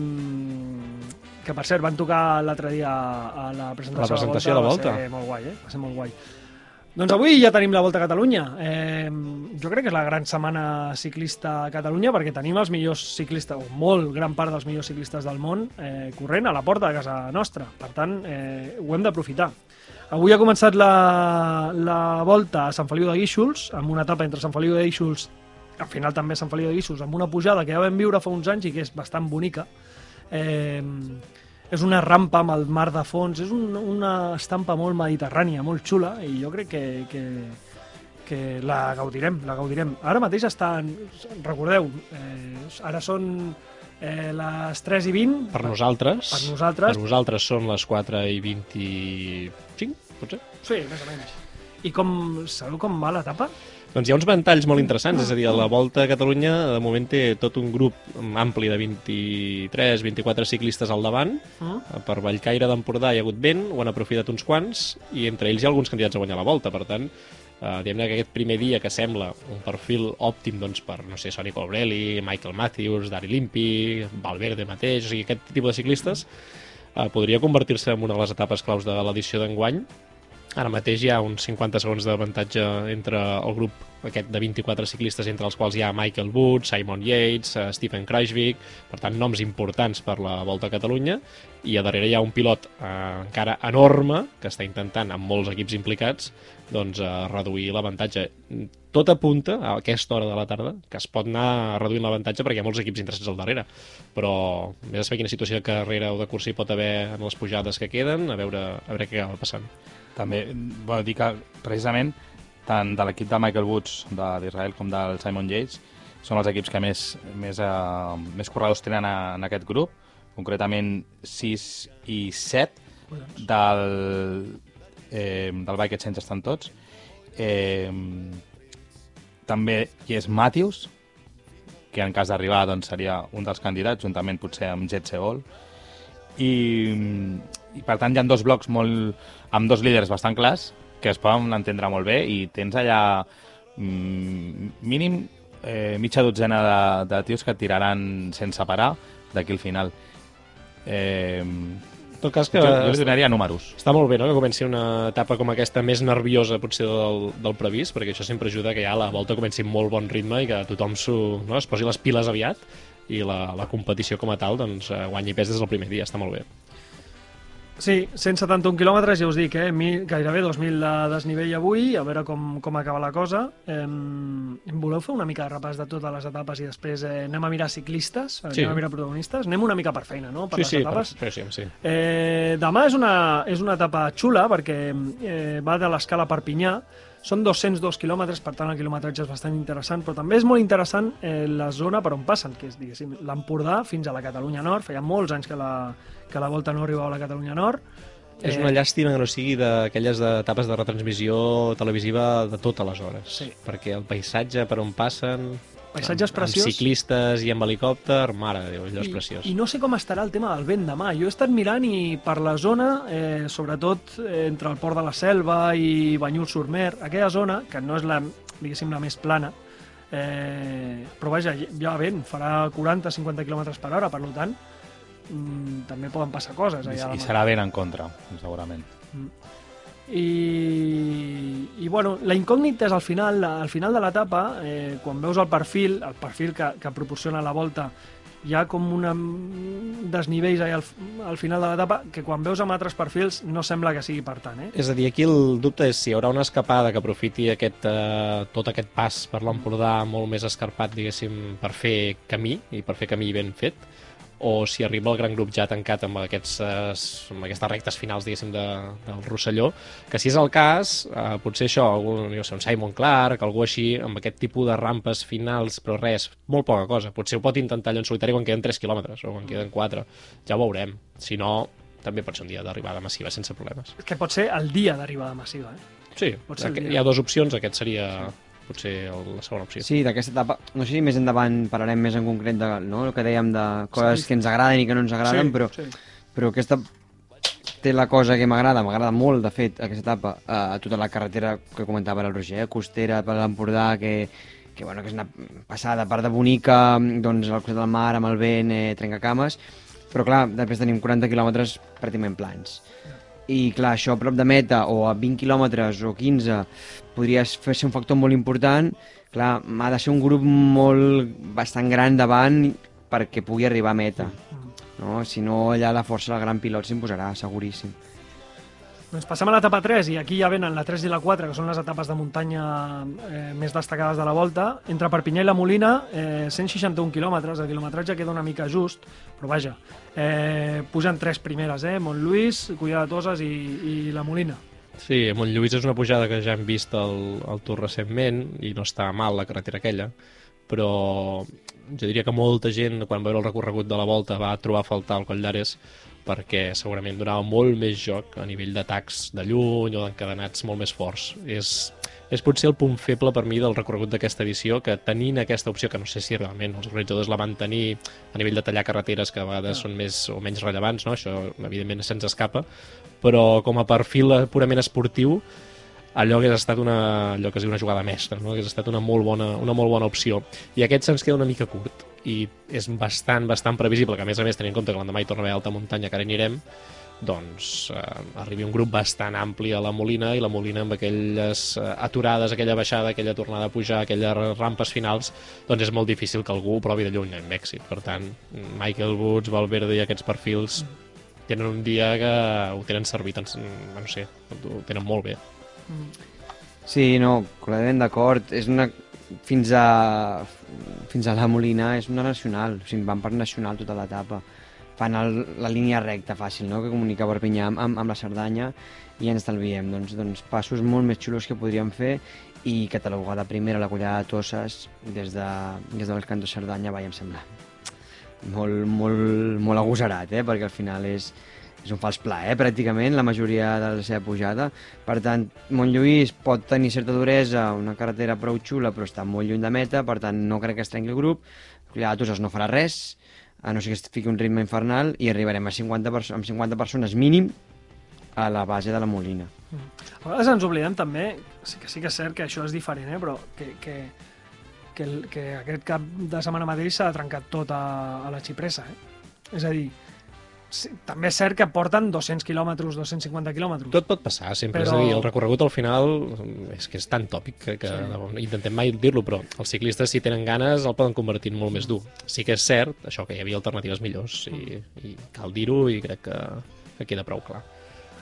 [1.45, 4.95] que per cert van tocar l'altre dia a la presentació, La presentació de la Volta.
[4.95, 5.53] Va ser molt guai, eh?
[5.67, 6.15] Va ser molt guai.
[6.95, 8.43] Doncs avui ja tenim la Volta a Catalunya.
[8.63, 9.09] Eh,
[9.59, 13.59] jo crec que és la gran setmana ciclista a Catalunya perquè tenim els millors ciclistes,
[13.59, 17.01] o molt gran part dels millors ciclistes del món, eh, corrent a la porta de
[17.01, 17.67] casa nostra.
[17.81, 19.51] Per tant, eh, ho hem d'aprofitar.
[20.15, 24.39] Avui ha començat la, la volta a Sant Feliu de Guíxols, amb una etapa entre
[24.39, 25.27] Sant Feliu de Guíxols,
[25.83, 28.31] al final també Sant Feliu de Guíxols, amb una pujada que ja vam viure fa
[28.31, 29.67] uns anys i que és bastant bonica.
[30.31, 30.79] Eh,
[31.73, 35.85] és una rampa amb el mar de fons, és un, una estampa molt mediterrània, molt
[35.87, 37.23] xula, i jo crec que, que,
[38.29, 39.95] que la gaudirem, la gaudirem.
[40.03, 40.91] Ara mateix estan,
[41.45, 43.31] recordeu, eh, ara són
[44.01, 48.41] eh, les 3 i 20, Per nosaltres, per nosaltres, per vosaltres són les 4 i
[48.45, 50.43] 25, potser?
[50.63, 51.41] sí, més o menys.
[51.85, 52.11] I com,
[52.49, 53.51] sabeu com va l'etapa?
[53.95, 56.51] Doncs hi ha uns ventalls molt interessants, és a dir, a la Volta a Catalunya
[56.73, 61.37] de moment té tot un grup ampli de 23-24 ciclistes al davant.
[61.63, 62.01] Mm?
[62.03, 64.83] Per Vallcaire d'Empordà hi ha hagut vent, ho han aprofitat uns quants,
[65.15, 66.73] i entre ells hi ha alguns candidats a guanyar la Volta.
[66.75, 70.99] Per tant, eh, diguem-ne que aquest primer dia que sembla un perfil òptim doncs, per,
[71.07, 73.69] no sé, Sonny Colbrelli, Michael Matthews, Dari Limpi,
[74.25, 76.27] Valverde mateix, o sigui, aquest tipus de ciclistes
[76.97, 79.85] eh, podria convertir-se en una de les etapes claus de l'edició d'enguany.
[80.55, 82.63] Ara mateix hi ha uns 50 segons d'avantatge
[82.93, 87.03] entre el grup aquest de 24 ciclistes, entre els quals hi ha Michael Wood, Simon
[87.03, 91.19] Yates, eh, Stephen Kreisvik, per tant, noms importants per la Volta a Catalunya,
[91.65, 92.93] i a darrere hi ha un pilot eh,
[93.25, 96.31] encara enorme, que està intentant, amb molts equips implicats,
[96.71, 98.29] doncs, eh, reduir l'avantatge.
[98.95, 102.61] Tot apunta, a aquesta hora de la tarda, que es pot anar reduint l'avantatge perquè
[102.61, 103.67] hi ha molts equips interessats al darrere.
[104.15, 104.37] Però
[104.85, 107.41] vés a saber quina situació de carrera o de cursa hi pot haver en les
[107.41, 109.67] pujades que queden, a veure, a veure què acaba passant.
[110.15, 110.45] També
[110.87, 111.33] vol dir que,
[111.65, 112.13] precisament,
[112.69, 115.81] tant de l'equip de Michael Woods d'Israel com del Simon Yates
[116.25, 117.03] són els equips que més,
[117.37, 119.93] més, eh, més corredors tenen en aquest grup,
[120.35, 121.67] concretament 6
[122.11, 123.85] i 7 del,
[125.11, 126.73] eh, del Bike Exchange estan tots.
[127.37, 127.93] Eh,
[129.45, 130.89] també hi és Matthews,
[131.93, 135.43] que en cas d'arribar doncs, seria un dels candidats, juntament potser amb Jet Seol.
[136.41, 136.51] I,
[137.75, 139.15] i per tant hi ha dos blocs molt,
[139.55, 142.99] amb dos líders bastant clars que es poden entendre molt bé i tens allà
[143.77, 145.25] mm, mínim
[145.63, 146.79] eh, mitja dotzena de,
[147.15, 148.95] de tios que tiraran sense parar
[149.35, 149.93] d'aquí al final.
[150.87, 151.43] Eh,
[152.25, 153.67] En tot cas, que jo, jo li donaria números.
[153.77, 157.57] Està molt bé, no?, que comenci una etapa com aquesta més nerviosa, potser, del, del
[157.59, 160.49] previst, perquè això sempre ajuda que ja la volta comenci amb molt bon ritme i
[160.49, 160.95] que tothom
[161.45, 162.65] no, es posi les piles aviat
[163.13, 166.09] i la, la competició com a tal doncs, eh, guanyi pes des del primer dia,
[166.09, 166.47] està molt bé.
[167.77, 169.73] Sí, 171 quilòmetres, ja us dic, eh?
[169.75, 173.49] Mi, gairebé 2.000 de desnivell avui, a veure com, com acaba la cosa.
[173.67, 173.83] Eh,
[174.73, 177.51] voleu fer una mica de repàs de totes les etapes i després eh, anem a
[177.51, 178.63] mirar ciclistes, Sí.
[178.63, 179.49] anem a mirar protagonistes?
[179.51, 181.15] Anem una mica per feina, no?, per sí, les sí, etapes.
[181.19, 181.67] per, sí, sí.
[181.83, 183.15] Eh, demà és una,
[183.51, 184.79] és una etapa xula perquè
[185.23, 186.77] eh, va de l'escala Perpinyà,
[187.25, 191.07] són 202 quilòmetres, per tant el quilometratge és bastant interessant, però també és molt interessant
[191.25, 194.85] eh, la zona per on passen, que és, diguéssim, l'Empordà fins a la Catalunya Nord.
[194.85, 195.71] Feia molts anys que la,
[196.35, 197.81] que la Volta no arribava a la Catalunya Nord.
[198.45, 201.37] És una llàstima que no sigui d'aquelles etapes de retransmissió
[201.79, 203.47] televisiva de totes les hores, Sí.
[203.65, 205.55] perquè el paisatge per on passen...
[205.95, 206.65] Paisatges amb, preciós.
[206.67, 209.47] Amb ciclistes i amb helicòpter, mare de Déu, allò és preciós.
[209.47, 211.13] I, I no sé com estarà el tema del vent demà.
[211.15, 215.07] Jo he estat mirant i per la zona, eh, sobretot eh, entre el Port de
[215.07, 218.19] la Selva i Banyuls-sur-Mer, aquella zona, que no és la,
[218.59, 219.53] diguéssim, la més plana,
[220.11, 224.59] eh, però vaja, ha vent, farà 40-50 km per hora, per tant,
[225.31, 227.13] mm, també poden passar coses I, allà.
[227.15, 227.27] i mà.
[227.27, 228.09] serà ben en contra,
[228.41, 228.85] segurament.
[230.05, 235.41] I, i bueno, la incògnita és al final, al final de l'etapa, eh, quan veus
[235.41, 237.89] el perfil, el perfil que, que proporciona la volta,
[238.45, 239.15] hi ha com una
[240.13, 240.85] desnivells allà al,
[241.31, 244.37] al final de l'etapa que quan veus amb altres perfils no sembla que sigui per
[244.45, 244.71] tant, eh?
[244.77, 247.89] És a dir, aquí el dubte és si hi haurà una escapada que aprofiti aquest,
[247.89, 251.97] eh, tot aquest pas per l'Empordà molt més escarpat, diguéssim, per fer
[252.29, 253.79] camí, i per fer camí ben fet,
[254.45, 256.59] o si arriba el gran grup ja tancat amb, aquests,
[257.33, 258.65] amb aquestes rectes finals, diguéssim, de,
[259.07, 259.71] del Rosselló,
[260.11, 263.65] que si és el cas, eh, potser això, algun, jo sé, un Simon Clark, algú
[263.65, 267.15] així, amb aquest tipus de rampes finals, però res, molt poca cosa.
[267.17, 270.05] Potser ho pot intentar allò en solitari quan queden 3 quilòmetres, o quan queden 4.
[270.45, 270.93] Ja ho veurem.
[271.17, 271.55] Si no,
[272.05, 273.97] també pot ser un dia d'arribada massiva sense problemes.
[274.05, 275.93] Que pot ser el dia d'arribada massiva, eh?
[276.15, 278.05] Sí, Pot ser hi ha dues opcions, aquest seria
[278.69, 279.83] potser el, la segona opció.
[279.85, 283.15] Sí, d'aquesta etapa, no sé si més endavant parlarem més en concret de, no, el
[283.17, 284.29] que dèiem de coses Sí.
[284.29, 285.87] que ens agraden i que no ens agraden, però, sí.
[286.35, 286.79] però aquesta
[287.85, 291.59] té la cosa que m'agrada, m'agrada molt, de fet, aquesta etapa, a tota la carretera
[291.77, 294.29] que comentava el Roger, eh, costera per l'Empordà, que,
[294.75, 295.27] que, bueno, que és una
[295.69, 299.59] passada, part de bonica, doncs al costat del mar, amb el vent, eh, trencacames,
[300.15, 302.79] però clar, després tenim 40 quilòmetres pràcticament plans.
[303.53, 306.63] I clar, això a prop de meta o a 20 quilòmetres o 15
[307.17, 308.89] podria fer ser un factor molt important.
[309.35, 312.63] Clar, ha de ser un grup molt bastant gran davant
[313.11, 314.31] perquè pugui arribar a meta.
[314.99, 315.21] No?
[315.29, 317.93] Si no, allà la força del gran pilot s'imposarà, seguríssim.
[319.15, 321.55] Doncs passem a l'etapa 3 i aquí ja venen la 3 i la 4, que
[321.55, 322.63] són les etapes de muntanya
[323.29, 324.65] eh, més destacades de la volta.
[324.91, 329.07] Entre Perpinyà i la Molina, eh, 161 quilòmetres, el quilometratge queda una mica just,
[329.39, 329.77] però vaja,
[330.19, 333.53] eh, pugen tres primeres, eh, Montlluís, Cullà de Toses i,
[333.87, 334.57] i la Molina.
[334.99, 337.15] Sí, Montlluís és una pujada que ja hem vist al,
[337.47, 340.09] al Tour recentment i no està mal la carretera aquella,
[340.67, 340.89] però
[341.45, 344.91] jo diria que molta gent, quan veure el recorregut de la volta, va trobar a
[344.91, 345.77] faltar el Coll d'Ares
[346.25, 350.93] perquè segurament donava molt més joc a nivell d'atacs de lluny o d'encadenats molt més
[350.95, 351.33] forts.
[351.47, 351.93] És,
[352.33, 355.91] és potser el punt feble per mi del recorregut d'aquesta edició, que tenint aquesta opció,
[355.93, 357.99] que no sé si realment els organitzadors la van tenir
[358.33, 361.15] a nivell de tallar carreteres que a vegades són més o menys rellevants, no?
[361.19, 362.65] això evidentment se'ns escapa,
[363.23, 365.39] però com a perfil purament esportiu
[366.15, 366.97] allò hagués estat una,
[367.35, 368.55] allò que es diu una jugada mestra, no?
[368.55, 370.45] hagués estat una molt, bona, una molt bona opció.
[370.79, 374.41] I aquest se'ns queda una mica curt i és bastant, bastant previsible que a més
[374.41, 376.27] a més tenint en compte que l'endemà hi torna a haver alta muntanya que ara
[376.27, 376.61] anirem
[377.25, 381.63] doncs eh, arribi un grup bastant ampli a la Molina i la Molina amb aquelles
[381.79, 385.33] eh, aturades, aquella baixada, aquella tornada a pujar, aquelles rampes finals,
[385.69, 387.85] doncs és molt difícil que algú provi de lluny amb èxit.
[387.89, 388.27] Per tant,
[388.81, 390.83] Michael Woods, Valverde i aquests perfils
[391.49, 392.35] tenen un dia que
[392.75, 395.39] ho tenen servit, no sé, ho tenen molt bé.
[396.89, 398.53] Sí, no, completament d'acord.
[398.53, 398.89] És una...
[399.47, 400.45] Fins a...
[401.13, 404.41] Fins a la Molina és una nacional, o sigui, van per nacional tota l'etapa.
[404.99, 408.71] Fan el, la línia recta fàcil, no?, que comunica Perpinyà amb, amb, amb la Cerdanya
[409.23, 412.17] i ens estalviem, doncs, doncs passos molt més xulos que podríem fer
[412.71, 415.51] i catalogar de primera la collada de Tosses des, de,
[415.95, 417.43] des del Canto Cerdanya, vaja, em sembla
[418.53, 420.43] molt, molt, molt agosarat, eh?
[420.47, 421.31] perquè al final és,
[421.85, 422.57] és un fals pla, eh?
[422.57, 424.71] pràcticament, la majoria de la seva pujada.
[425.05, 425.45] Per tant,
[425.77, 430.03] Montlluís pot tenir certa duresa, una carretera prou xula, però està molt lluny de meta,
[430.09, 431.45] per tant, no crec que es trenqui el grup.
[431.93, 433.19] Collada de Toses no farà res,
[433.63, 436.49] a no ser que es fiqui un ritme infernal, i arribarem a 50 perso amb
[436.49, 437.53] 50 persones mínim
[438.35, 439.47] a la base de la Molina.
[439.75, 443.13] A vegades ens oblidem també, sí que sí que és cert que això és diferent,
[443.13, 443.21] eh?
[443.21, 443.99] però que, que,
[444.95, 447.85] que, el, que aquest cap de setmana mateix s'ha trencat tot a,
[448.27, 448.89] a la xipressa.
[448.89, 449.13] Eh?
[449.55, 449.87] És a dir,
[450.75, 453.91] sí, també és cert que porten 200 quilòmetres, 250 quilòmetres.
[453.95, 454.83] Tot pot passar, sempre.
[454.83, 454.91] Però-.
[454.91, 456.11] És a dir, el recorregut al final
[456.75, 458.43] és que és tan tòpic que, que sí.
[458.45, 461.89] intentem mai dir-lo, però els ciclistes, si tenen ganes, el poden convertir en molt més
[461.91, 462.01] dur.
[462.27, 466.01] Sí que és cert, això, que hi havia alternatives millors, i, i cal dir-ho, i
[466.05, 466.41] crec que,
[466.99, 467.63] que queda prou clar.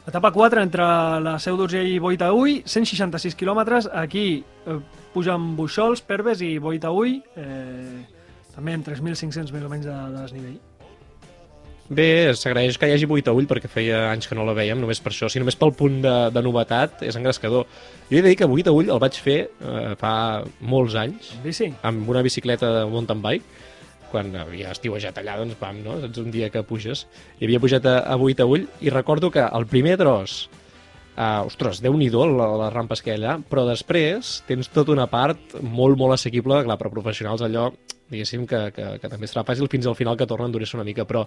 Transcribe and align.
Etapa 0.03 0.33
4 0.35 0.65
entre 0.65 0.87
la 1.23 1.37
Seu 1.39 1.55
d'Urgell 1.59 1.87
i 1.87 2.01
Boitaúll, 2.03 2.65
166 2.67 3.37
quilòmetres. 3.39 3.87
Aquí 3.95 4.43
eh, 4.43 4.81
pugen 5.15 5.53
Buixols, 5.59 6.03
Perves 6.03 6.43
i 6.43 6.57
Boitaúll, 6.59 7.21
eh, 7.39 8.03
també 8.53 8.75
en 8.75 8.83
3.500 8.85 9.55
més 9.55 9.63
o 9.63 9.71
menys 9.71 9.87
de, 9.87 9.95
de 9.95 10.25
desnivell. 10.25 10.59
Bé, 11.93 12.33
s'agraeix 12.39 12.79
que 12.81 12.89
hi 12.89 12.95
hagi 12.95 13.07
buit 13.09 13.27
a 13.29 13.35
ull 13.37 13.45
perquè 13.51 13.69
feia 13.69 13.99
anys 14.09 14.29
que 14.31 14.37
no 14.39 14.47
la 14.49 14.55
veiem, 14.57 14.79
només 14.81 15.01
per 15.03 15.11
això, 15.13 15.29
si 15.29 15.41
només 15.43 15.59
pel 15.61 15.75
punt 15.77 15.99
de, 16.05 16.13
de 16.33 16.43
novetat 16.45 17.03
és 17.05 17.19
engrescador. 17.19 17.67
Jo 18.09 18.17
he 18.17 18.23
de 18.23 18.31
dir 18.31 18.39
que 18.41 18.49
buit 18.49 18.71
a 18.71 18.73
ull 18.73 18.89
el 18.95 19.01
vaig 19.03 19.19
fer 19.21 19.37
eh, 19.45 19.91
fa 20.01 20.15
molts 20.73 20.97
anys, 20.97 21.35
En 21.37 21.45
bici? 21.45 21.69
amb 21.85 22.09
una 22.09 22.23
bicicleta 22.25 22.71
de 22.79 22.87
mountain 22.89 23.21
bike, 23.25 23.69
quan 24.13 24.33
havia 24.41 24.73
estiuejat 24.73 25.21
allà, 25.21 25.37
doncs 25.43 25.61
vam, 25.61 25.83
no? 25.85 25.99
Saps, 26.01 26.23
un 26.23 26.33
dia 26.33 26.49
que 26.53 26.65
puges. 26.65 27.05
I 27.41 27.49
havia 27.49 27.61
pujat 27.61 27.89
a, 27.89 27.99
a 28.09 28.17
buit 28.21 28.41
a 28.41 28.49
ull 28.49 28.65
i 28.81 28.93
recordo 28.93 29.33
que 29.35 29.45
el 29.45 29.69
primer 29.69 29.99
tros 30.01 30.47
Uh, 31.13 31.45
ostres, 31.45 31.83
déu 31.85 31.93
nhi 32.01 32.07
la, 32.09 32.47
les 32.57 32.71
rampes 32.73 33.03
que 33.05 33.11
hi 33.11 33.13
ha 33.13 33.17
allà, 33.19 33.33
però 33.45 33.67
després 33.69 34.39
tens 34.49 34.71
tota 34.73 34.95
una 34.95 35.05
part 35.13 35.59
molt, 35.61 35.99
molt 36.01 36.15
assequible, 36.15 36.63
clar, 36.65 36.79
per 36.81 36.89
professionals 36.89 37.45
allò, 37.45 37.67
diguéssim, 38.13 38.45
que, 38.47 38.59
que, 38.77 38.87
que 39.03 39.09
també 39.11 39.27
serà 39.31 39.43
fàcil 39.49 39.69
fins 39.73 39.89
al 39.89 39.97
final 39.99 40.17
que 40.21 40.27
torna 40.29 40.45
a 40.47 40.51
endurir-se 40.53 40.77
una 40.77 40.85
mica, 40.87 41.07
però 41.09 41.25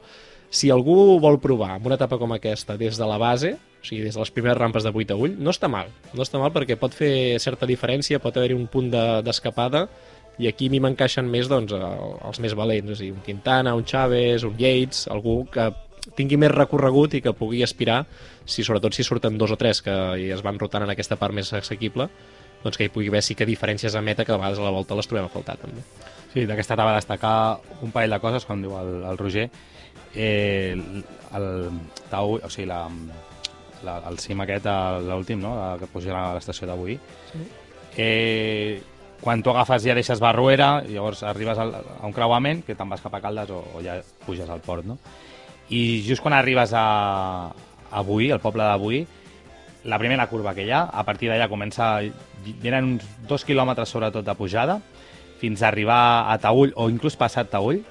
si 0.54 0.70
algú 0.72 1.18
vol 1.20 1.40
provar 1.44 1.74
amb 1.76 1.90
una 1.90 1.98
etapa 2.00 2.20
com 2.22 2.32
aquesta 2.38 2.78
des 2.78 3.00
de 3.02 3.08
la 3.10 3.18
base, 3.22 3.56
o 3.58 3.86
sigui, 3.86 4.04
des 4.06 4.14
de 4.16 4.22
les 4.22 4.32
primeres 4.32 4.58
rampes 4.58 4.86
de 4.86 4.94
8 4.94 5.14
a 5.14 5.18
ull, 5.20 5.36
no 5.42 5.52
està 5.52 5.68
mal, 5.72 5.90
no 6.14 6.24
està 6.24 6.40
mal 6.42 6.54
perquè 6.56 6.78
pot 6.80 6.94
fer 6.96 7.40
certa 7.44 7.66
diferència, 7.70 8.22
pot 8.24 8.38
haver-hi 8.38 8.56
un 8.58 8.68
punt 8.72 8.92
de- 8.94 9.22
d'escapada, 9.26 9.88
i 10.38 10.48
aquí 10.50 10.68
a 10.68 10.72
mi 10.74 10.82
m'encaixen 10.84 11.28
més 11.32 11.48
doncs, 11.48 11.72
el- 11.74 12.16
els 12.28 12.40
més 12.44 12.54
valents, 12.56 13.00
a 13.00 13.04
dir, 13.04 13.12
un 13.14 13.22
Quintana, 13.26 13.74
un 13.76 13.86
Chaves, 13.88 14.44
un 14.44 14.58
Yates, 14.60 15.08
algú 15.08 15.46
que 15.50 15.70
tingui 16.16 16.38
més 16.38 16.52
recorregut 16.52 17.16
i 17.18 17.22
que 17.24 17.32
pugui 17.34 17.64
aspirar, 17.64 18.04
si 18.46 18.62
sobretot 18.64 18.94
si 18.94 19.02
surten 19.04 19.40
dos 19.40 19.50
o 19.52 19.58
tres 19.58 19.82
que 19.82 19.94
es 20.32 20.44
van 20.46 20.60
rotant 20.60 20.84
en 20.86 20.92
aquesta 20.94 21.16
part 21.18 21.34
més 21.34 21.50
assequible, 21.54 22.10
doncs 22.66 22.78
que 22.78 22.86
hi 22.86 22.90
pugui 22.94 23.08
haver 23.10 23.22
sí 23.26 23.34
que 23.38 23.46
diferències 23.46 23.96
a 23.96 24.02
meta 24.02 24.26
que 24.26 24.32
a 24.34 24.38
vegades 24.38 24.60
a 24.60 24.64
la 24.66 24.70
volta 24.76 24.94
les 24.98 25.08
trobem 25.08 25.26
a 25.26 25.30
faltar 25.34 25.56
també. 25.58 25.82
Sí, 26.36 26.44
d'aquesta 26.44 26.76
etapa 26.76 26.98
destacar 26.98 27.36
un 27.86 27.94
parell 27.96 28.12
de 28.12 28.20
coses, 28.20 28.44
com 28.44 28.60
diu 28.60 28.74
el, 28.76 28.90
el 29.08 29.18
Roger. 29.18 29.46
Eh, 30.12 30.76
el, 30.76 31.46
tau, 32.12 32.34
o 32.36 32.50
sigui, 32.52 32.66
la, 32.68 32.82
la, 33.88 34.02
el 34.10 34.20
cim 34.20 34.44
aquest, 34.44 34.68
l'últim, 35.08 35.40
no?, 35.40 35.54
la 35.56 35.70
que 35.80 35.88
puja 35.88 36.12
a 36.12 36.34
l'estació 36.36 36.68
d'avui. 36.68 36.98
Sí. 37.32 37.46
Eh, 38.04 38.82
quan 39.22 39.40
tu 39.40 39.54
agafes 39.54 39.86
ja 39.88 39.96
deixes 39.96 40.20
Barruera, 40.20 40.82
llavors 40.90 41.24
arribes 41.24 41.62
al, 41.64 41.72
a 41.72 42.04
un 42.04 42.16
creuament, 42.16 42.66
que 42.68 42.76
te'n 42.76 42.92
vas 42.92 43.04
cap 43.06 43.16
a 43.16 43.22
Caldes 43.24 43.56
o, 43.56 43.62
o 43.72 43.84
ja 43.86 43.96
puges 44.26 44.52
al 44.52 44.60
port, 44.66 44.84
no? 44.84 45.00
I 45.72 46.04
just 46.04 46.20
quan 46.22 46.36
arribes 46.36 46.76
a, 46.76 46.88
a 47.48 48.02
Avui, 48.04 48.28
al 48.36 48.44
poble 48.44 48.68
d'Avui, 48.68 49.06
la 49.88 50.02
primera 50.02 50.28
curva 50.28 50.52
que 50.58 50.68
hi 50.68 50.76
ha, 50.76 50.84
a 50.92 51.08
partir 51.08 51.32
d'allà 51.32 51.48
comença... 51.48 51.96
Venen 52.60 52.92
uns 52.98 53.08
dos 53.26 53.48
quilòmetres 53.48 53.90
sobretot 53.90 54.28
de 54.28 54.36
pujada, 54.36 54.82
fins 55.40 55.62
a 55.62 55.70
arribar 55.70 56.32
a 56.32 56.38
Taüll, 56.42 56.74
o 56.76 56.90
inclús 56.90 57.18
passat 57.20 57.52
Taüll, 57.52 57.84